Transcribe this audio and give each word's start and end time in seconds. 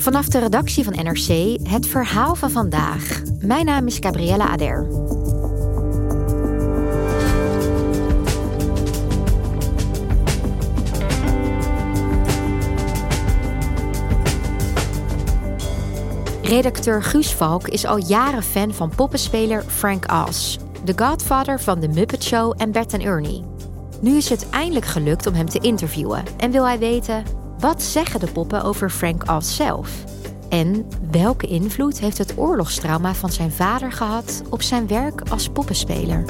Vanaf 0.00 0.28
de 0.28 0.38
redactie 0.38 0.84
van 0.84 0.92
NRC 0.92 1.58
het 1.68 1.86
verhaal 1.86 2.34
van 2.34 2.50
vandaag. 2.50 3.22
Mijn 3.40 3.64
naam 3.64 3.86
is 3.86 3.98
Gabriella 3.98 4.48
Ader. 4.48 4.86
Redacteur 16.42 17.02
Guus 17.02 17.34
Valk 17.34 17.68
is 17.68 17.84
al 17.84 17.98
jaren 17.98 18.42
fan 18.42 18.74
van 18.74 18.92
poppenspeler 18.96 19.62
Frank 19.62 20.12
Oz, 20.12 20.56
de 20.84 20.92
godfather 20.96 21.60
van 21.60 21.80
The 21.80 21.88
Muppet 21.88 22.24
Show 22.24 22.54
en 22.56 22.72
Bert 22.72 22.92
en 22.92 23.00
Ernie. 23.00 23.44
Nu 24.00 24.16
is 24.16 24.28
het 24.28 24.50
eindelijk 24.50 24.86
gelukt 24.86 25.26
om 25.26 25.34
hem 25.34 25.48
te 25.48 25.58
interviewen 25.58 26.24
en 26.38 26.50
wil 26.50 26.66
hij 26.66 26.78
weten 26.78 27.39
wat 27.60 27.82
zeggen 27.82 28.20
de 28.20 28.32
poppen 28.32 28.62
over 28.62 28.90
Frank 28.90 29.30
Oz 29.30 29.56
zelf? 29.56 30.04
En 30.48 30.88
welke 31.10 31.46
invloed 31.46 32.00
heeft 32.00 32.18
het 32.18 32.38
oorlogstrauma 32.38 33.14
van 33.14 33.30
zijn 33.30 33.52
vader 33.52 33.92
gehad 33.92 34.42
op 34.50 34.62
zijn 34.62 34.86
werk 34.86 35.20
als 35.28 35.48
poppenspeler? 35.48 36.24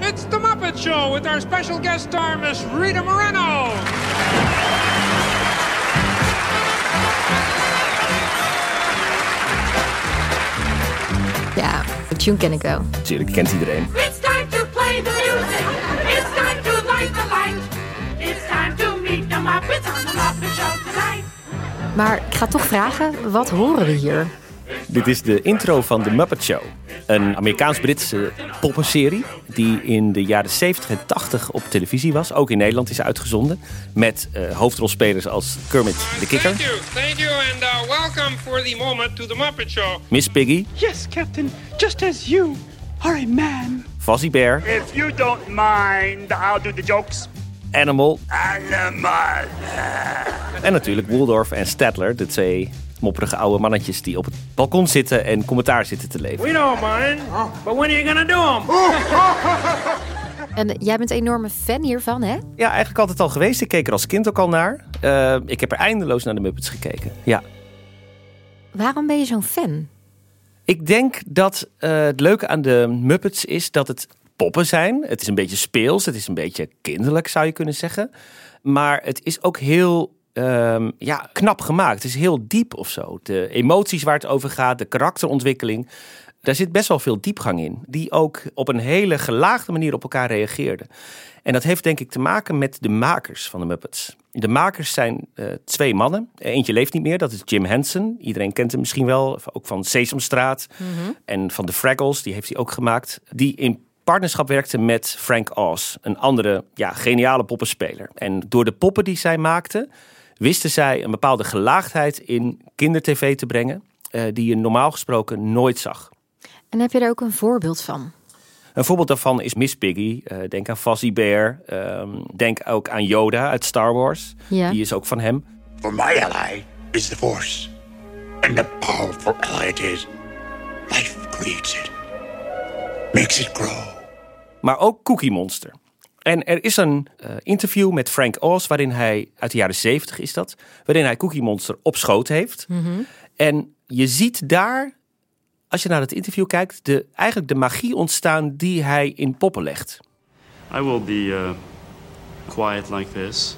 It's 0.00 0.22
the 0.28 0.38
Muppet 0.38 0.78
Show 0.78 1.14
with 1.14 1.26
our 1.26 1.40
special 1.40 1.78
guest 1.82 2.06
star, 2.06 2.38
Miss 2.38 2.64
Rita 2.78 3.02
Moreno. 3.02 3.66
Tune 12.26 12.38
ken 12.38 12.52
ik 12.52 12.62
wel. 12.62 12.82
Natuurlijk 12.90 13.32
kent 13.32 13.52
iedereen. 13.52 13.86
It's 13.94 14.18
time 14.20 14.46
to 14.48 14.66
play 14.72 15.02
the 15.02 15.10
music. 15.10 15.66
It's 16.16 16.34
time 16.34 16.62
to 16.62 16.70
light 16.92 17.14
the 17.14 17.26
light. 17.36 17.62
It's 18.18 18.46
time 18.48 18.76
to 18.76 18.96
meet 19.02 19.30
the 19.30 19.36
Muppets 19.36 19.86
on 19.86 20.04
the 20.06 20.14
Muppet 20.14 20.54
Show 20.56 20.92
tonight. 20.92 21.24
Maar 21.96 22.16
ik 22.28 22.34
ga 22.34 22.46
toch 22.46 22.66
vragen, 22.66 23.30
wat 23.30 23.50
horen 23.50 23.86
we 23.86 23.92
hier? 23.92 24.26
Dit 24.86 25.06
is 25.06 25.22
de 25.22 25.42
intro 25.42 25.82
van 25.82 26.02
The 26.02 26.10
Muppet 26.10 26.42
Show. 26.42 26.60
Een 27.06 27.36
Amerikaans-Britse 27.36 28.32
poppenserie 28.60 29.24
die 29.56 29.82
in 29.82 30.12
de 30.12 30.24
jaren 30.24 30.50
70 30.50 30.90
en 30.90 30.98
80 31.06 31.50
op 31.50 31.62
televisie 31.68 32.12
was. 32.12 32.32
Ook 32.32 32.50
in 32.50 32.58
Nederland 32.58 32.90
is 32.90 33.00
uitgezonden. 33.00 33.60
Met 33.94 34.28
eh, 34.32 34.56
hoofdrolspelers 34.56 35.26
als 35.26 35.56
Kermit 35.68 35.96
de 36.20 36.26
Kikker, 36.26 36.56
Thank 36.56 36.60
you, 36.60 36.78
thank 36.94 37.18
you, 37.18 37.30
and 37.30 37.62
uh, 37.62 37.88
welcome 37.88 38.36
for 38.42 38.62
the 38.62 38.76
moment 38.76 39.16
to 39.16 39.26
the 39.26 39.34
Muppet 39.34 39.70
Show. 39.70 40.00
Miss 40.08 40.28
Piggy, 40.28 40.64
Yes, 40.72 41.06
Captain, 41.10 41.50
just 41.76 42.02
as 42.02 42.26
you 42.26 42.54
are 42.98 43.16
a 43.16 43.26
man. 43.26 43.84
Fozzie 43.98 44.30
Bear, 44.30 44.62
If 44.66 44.94
you 44.94 45.12
don't 45.14 45.48
mind, 45.48 46.30
I'll 46.30 46.62
do 46.62 46.72
the 46.72 46.82
jokes. 46.86 47.28
Animal 47.72 48.18
Animal. 48.28 49.44
en 50.62 50.72
natuurlijk 50.72 51.08
Waldorf 51.10 51.50
en 51.50 51.66
Statler. 51.66 52.16
De 52.16 52.26
twee 52.26 52.70
mopperige 53.00 53.36
oude 53.36 53.58
mannetjes 53.58 54.02
die 54.02 54.18
op 54.18 54.24
het 54.24 54.34
balkon 54.54 54.86
zitten 54.86 55.24
en 55.24 55.44
commentaar 55.44 55.86
zitten 55.86 56.08
te 56.08 56.20
leveren. 56.20 56.44
We 56.44 56.52
don't 56.52 56.80
mind, 56.80 57.20
but 57.64 57.74
when 57.74 57.90
are 57.90 58.02
you 58.02 58.06
gonna 58.06 58.24
do 58.24 58.42
them? 58.42 58.74
En 60.56 60.76
jij 60.78 60.96
bent 60.96 61.10
een 61.10 61.16
enorme 61.16 61.50
fan 61.50 61.82
hiervan, 61.82 62.22
hè? 62.22 62.36
Ja, 62.56 62.68
eigenlijk 62.68 62.98
altijd 62.98 63.20
al 63.20 63.28
geweest. 63.28 63.60
Ik 63.60 63.68
keek 63.68 63.86
er 63.86 63.92
als 63.92 64.06
kind 64.06 64.28
ook 64.28 64.38
al 64.38 64.48
naar. 64.48 64.84
Eh, 65.00 65.36
ik 65.46 65.60
heb 65.60 65.72
er 65.72 65.78
eindeloos 65.78 66.24
naar 66.24 66.34
de 66.34 66.40
Muppets 66.40 66.68
gekeken. 66.68 67.12
Ja. 67.22 67.42
Waarom 68.70 69.06
ben 69.06 69.18
je 69.18 69.24
zo'n 69.24 69.42
fan? 69.42 69.88
Ik 70.64 70.86
denk 70.86 71.20
dat 71.26 71.68
eh, 71.78 72.02
het 72.04 72.20
leuke 72.20 72.48
aan 72.48 72.62
de 72.62 72.98
Muppets 73.00 73.44
is 73.44 73.70
dat 73.70 73.88
het 73.88 74.08
poppen 74.36 74.66
zijn. 74.66 75.04
Het 75.08 75.20
is 75.20 75.26
een 75.26 75.34
beetje 75.34 75.56
speels, 75.56 76.06
het 76.06 76.14
is 76.14 76.28
een 76.28 76.34
beetje 76.34 76.68
kinderlijk 76.80 77.28
zou 77.28 77.46
je 77.46 77.52
kunnen 77.52 77.74
zeggen. 77.74 78.10
Maar 78.62 79.00
het 79.04 79.20
is 79.24 79.42
ook 79.42 79.58
heel 79.58 80.15
ehm, 80.36 80.90
ja, 80.98 81.28
knap 81.32 81.60
gemaakt. 81.60 82.02
Het 82.02 82.04
is 82.04 82.14
heel 82.14 82.38
diep 82.48 82.74
of 82.74 82.88
zo. 82.88 83.18
De 83.22 83.48
emoties 83.48 84.02
waar 84.02 84.14
het 84.14 84.26
over 84.26 84.50
gaat, 84.50 84.78
de 84.78 84.84
karakterontwikkeling. 84.84 85.88
Daar 86.40 86.54
zit 86.54 86.72
best 86.72 86.88
wel 86.88 86.98
veel 86.98 87.20
diepgang 87.20 87.60
in. 87.60 87.78
Die 87.86 88.12
ook 88.12 88.42
op 88.54 88.68
een 88.68 88.78
hele 88.78 89.18
gelaagde 89.18 89.72
manier 89.72 89.94
op 89.94 90.02
elkaar 90.02 90.28
reageerden. 90.28 90.86
En 91.42 91.52
dat 91.52 91.62
heeft 91.62 91.82
denk 91.82 92.00
ik 92.00 92.10
te 92.10 92.18
maken 92.18 92.58
met 92.58 92.78
de 92.80 92.88
makers 92.88 93.48
van 93.48 93.60
de 93.60 93.66
Muppets. 93.66 94.16
De 94.30 94.48
makers 94.48 94.92
zijn 94.92 95.26
eh, 95.34 95.46
twee 95.64 95.94
mannen. 95.94 96.30
Eentje 96.38 96.72
leeft 96.72 96.92
niet 96.92 97.02
meer, 97.02 97.18
dat 97.18 97.32
is 97.32 97.42
Jim 97.44 97.64
Henson. 97.64 98.16
Iedereen 98.20 98.52
kent 98.52 98.70
hem 98.70 98.80
misschien 98.80 99.06
wel, 99.06 99.38
ook 99.52 99.66
van 99.66 99.84
Sesamstraat. 99.84 100.66
En 101.24 101.50
van 101.50 101.66
de 101.66 101.72
Fraggles, 101.72 102.22
die 102.22 102.32
heeft 102.32 102.48
hij 102.48 102.58
ook 102.58 102.70
gemaakt. 102.70 103.20
Die 103.30 103.56
in 103.56 103.84
partnerschap 104.04 104.48
werkte 104.48 104.78
met 104.78 105.16
Frank 105.18 105.58
Oz, 105.58 105.96
een 106.00 106.18
andere 106.18 106.64
ja, 106.74 106.92
geniale 106.92 107.44
poppenspeler. 107.44 108.10
En 108.14 108.42
door 108.48 108.64
de 108.64 108.72
poppen 108.72 109.04
die 109.04 109.16
zij 109.16 109.38
maakte, 109.38 109.88
wisten 110.36 110.70
zij 110.70 111.04
een 111.04 111.10
bepaalde 111.10 111.44
gelaagdheid 111.44 112.18
in 112.18 112.60
kindertv 112.74 113.36
te 113.36 113.46
brengen, 113.46 113.82
eh, 114.10 114.22
die 114.32 114.46
je 114.46 114.56
normaal 114.56 114.90
gesproken 114.90 115.52
nooit 115.52 115.78
zag. 115.78 116.10
En 116.68 116.80
heb 116.80 116.92
je 116.92 116.98
daar 116.98 117.10
ook 117.10 117.20
een 117.20 117.32
voorbeeld 117.32 117.80
van? 117.80 118.12
Een 118.74 118.84
voorbeeld 118.84 119.08
daarvan 119.08 119.40
is 119.40 119.54
Miss 119.54 119.74
Piggy. 119.74 120.20
Eh, 120.24 120.38
denk 120.48 120.68
aan 120.68 120.76
Fozzie 120.76 121.12
Bear. 121.12 121.60
Ehm, 121.66 122.08
denk 122.34 122.60
ook 122.64 122.88
aan 122.88 123.04
Yoda 123.04 123.50
uit 123.50 123.64
Star 123.64 123.92
Wars. 123.92 124.34
Ja. 124.48 124.70
Die 124.70 124.80
is 124.80 124.92
ook 124.92 125.06
van 125.06 125.20
hem. 125.20 125.44
For 125.80 125.94
my 125.94 126.02
ally 126.02 126.64
is 126.90 127.08
the 127.08 127.16
Force. 127.16 127.68
And 128.40 128.56
the 128.56 128.64
powerful 128.80 129.34
ally 129.40 129.66
it 129.66 129.80
is. 129.80 130.06
Life 130.88 131.28
creates 131.30 131.74
it. 131.74 131.90
Makes 133.12 133.40
it 133.40 133.50
grow. 133.52 133.86
Maar 134.60 134.78
ook 134.78 135.02
Cookie 135.02 135.30
Monster. 135.30 135.72
En 136.26 136.44
er 136.44 136.64
is 136.64 136.76
een 136.76 137.06
eh, 137.16 137.30
interview 137.42 137.92
met 137.92 138.10
Frank 138.10 138.42
Oz, 138.42 138.66
waarin 138.66 138.90
hij, 138.90 139.28
uit 139.38 139.50
de 139.50 139.58
jaren 139.58 139.74
70 139.74 140.18
is 140.18 140.32
dat, 140.32 140.54
waarin 140.84 141.04
hij 141.04 141.16
Cookie 141.16 141.42
Monster 141.42 141.78
op 141.82 141.96
schoot 141.96 142.28
heeft. 142.28 142.66
En 143.36 143.74
je 143.86 144.06
ziet 144.06 144.48
daar, 144.48 144.92
als 145.68 145.82
je 145.82 145.88
naar 145.88 146.00
het 146.00 146.12
interview 146.12 146.46
kijkt, 146.46 146.84
de, 146.84 147.06
eigenlijk 147.14 147.48
de 147.48 147.54
magie 147.54 147.94
ontstaan 147.94 148.56
die 148.56 148.82
hij 148.82 149.08
in 149.08 149.36
poppen 149.36 149.62
legt. 149.62 149.98
I 150.74 150.80
will 150.80 151.00
be 151.00 151.12
uh, 151.12 151.50
quiet 152.48 152.90
like 152.90 153.12
this. 153.12 153.56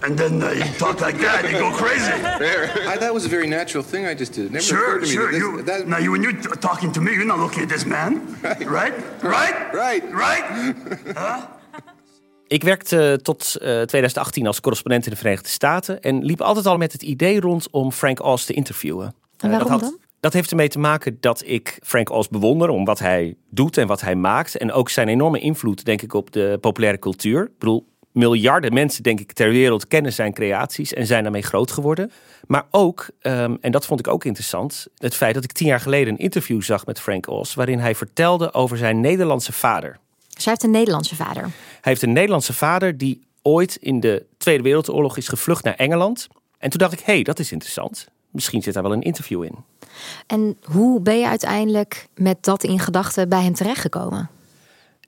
And 0.00 0.16
then 0.16 0.32
uh, 0.32 0.52
you 0.52 0.70
talk 0.76 1.00
like 1.06 1.18
that, 1.18 1.50
you 1.50 1.58
go 1.58 1.70
crazy. 1.70 2.12
I, 2.92 2.98
that 2.98 3.12
was 3.12 3.24
a 3.24 3.28
very 3.28 3.48
natural 3.48 3.84
thing 3.84 4.10
I 4.10 4.14
just 4.18 4.34
did. 4.34 4.44
It 4.44 4.50
never 4.50 4.64
Sure, 4.64 4.94
to 4.94 5.00
me 5.00 5.06
sure. 5.06 5.30
that 5.30 5.38
You, 5.38 5.56
this, 5.56 5.64
that, 5.64 5.88
now, 5.88 5.98
you, 5.98 6.10
when 6.12 6.22
you're 6.22 6.56
talking 6.60 6.92
to 6.92 7.00
me, 7.00 7.10
you're 7.12 7.26
not 7.26 7.38
looking 7.38 7.62
at 7.62 7.68
this 7.68 7.84
man. 7.84 8.20
Right? 8.42 8.94
Right? 9.22 9.74
Right? 9.74 10.04
Right. 10.12 10.44
Right? 11.16 11.48
Ik 12.48 12.62
werkte 12.62 13.18
tot 13.22 13.56
eh, 13.56 13.82
2018 13.82 14.46
als 14.46 14.60
correspondent 14.60 15.04
in 15.04 15.10
de 15.10 15.16
Verenigde 15.16 15.48
Staten 15.48 16.00
en 16.00 16.24
liep 16.24 16.40
altijd 16.40 16.66
al 16.66 16.76
met 16.76 16.92
het 16.92 17.02
idee 17.02 17.40
rond 17.40 17.70
om 17.70 17.92
Frank 17.92 18.24
Oz 18.24 18.44
te 18.44 18.52
interviewen. 18.52 19.06
En 19.06 19.14
Eh, 19.36 19.50
waarom 19.50 19.70
dat, 19.70 19.80
dan? 19.80 19.98
dat 20.20 20.32
heeft 20.32 20.50
ermee 20.50 20.68
te 20.68 20.78
maken 20.78 21.16
dat 21.20 21.42
ik 21.46 21.78
Frank 21.82 22.10
Oz 22.10 22.26
bewonder 22.28 22.68
om 22.68 22.84
wat 22.84 22.98
hij 22.98 23.36
doet 23.50 23.76
en 23.76 23.86
wat 23.86 24.00
hij 24.00 24.14
maakt. 24.14 24.56
En 24.56 24.72
ook 24.72 24.88
zijn 24.88 25.08
enorme 25.08 25.38
invloed, 25.38 25.84
denk 25.84 26.02
ik, 26.02 26.14
op 26.14 26.32
de 26.32 26.58
populaire 26.60 26.98
cultuur. 26.98 27.42
Ik 27.42 27.58
bedoel, 27.58 27.86
miljarden 28.12 28.72
mensen, 28.72 29.02
denk 29.02 29.20
ik, 29.20 29.32
ter 29.32 29.50
wereld 29.50 29.88
kennen 29.88 30.12
zijn 30.12 30.32
creaties 30.32 30.92
en 30.94 31.06
zijn 31.06 31.22
daarmee 31.22 31.42
groot 31.42 31.70
geworden. 31.70 32.10
Maar 32.46 32.66
ook, 32.70 33.08
ehm, 33.20 33.56
en 33.60 33.72
dat 33.72 33.86
vond 33.86 34.00
ik 34.00 34.08
ook 34.08 34.24
interessant, 34.24 34.86
het 34.96 35.14
feit 35.14 35.34
dat 35.34 35.44
ik 35.44 35.52
tien 35.52 35.66
jaar 35.66 35.80
geleden 35.80 36.12
een 36.12 36.18
interview 36.18 36.62
zag 36.62 36.86
met 36.86 37.00
Frank 37.00 37.28
Oz, 37.28 37.54
waarin 37.54 37.78
hij 37.78 37.94
vertelde 37.94 38.52
over 38.52 38.76
zijn 38.76 39.00
Nederlandse 39.00 39.52
vader. 39.52 39.98
Dus 40.36 40.44
hij 40.44 40.52
heeft 40.52 40.62
een 40.62 40.70
Nederlandse 40.70 41.16
vader. 41.16 41.42
Hij 41.42 41.50
heeft 41.80 42.02
een 42.02 42.12
Nederlandse 42.12 42.52
vader 42.52 42.98
die 42.98 43.20
ooit 43.42 43.76
in 43.76 44.00
de 44.00 44.26
Tweede 44.38 44.62
Wereldoorlog 44.62 45.16
is 45.16 45.28
gevlucht 45.28 45.64
naar 45.64 45.74
Engeland. 45.74 46.26
En 46.58 46.70
toen 46.70 46.78
dacht 46.78 46.92
ik, 46.92 46.98
hé, 46.98 47.12
hey, 47.12 47.22
dat 47.22 47.38
is 47.38 47.52
interessant. 47.52 48.08
Misschien 48.30 48.62
zit 48.62 48.74
daar 48.74 48.82
wel 48.82 48.92
een 48.92 49.02
interview 49.02 49.44
in. 49.44 49.54
En 50.26 50.56
hoe 50.62 51.00
ben 51.00 51.18
je 51.18 51.28
uiteindelijk 51.28 52.06
met 52.14 52.44
dat 52.44 52.64
in 52.64 52.78
gedachten 52.78 53.28
bij 53.28 53.42
hem 53.42 53.54
terechtgekomen? 53.54 54.30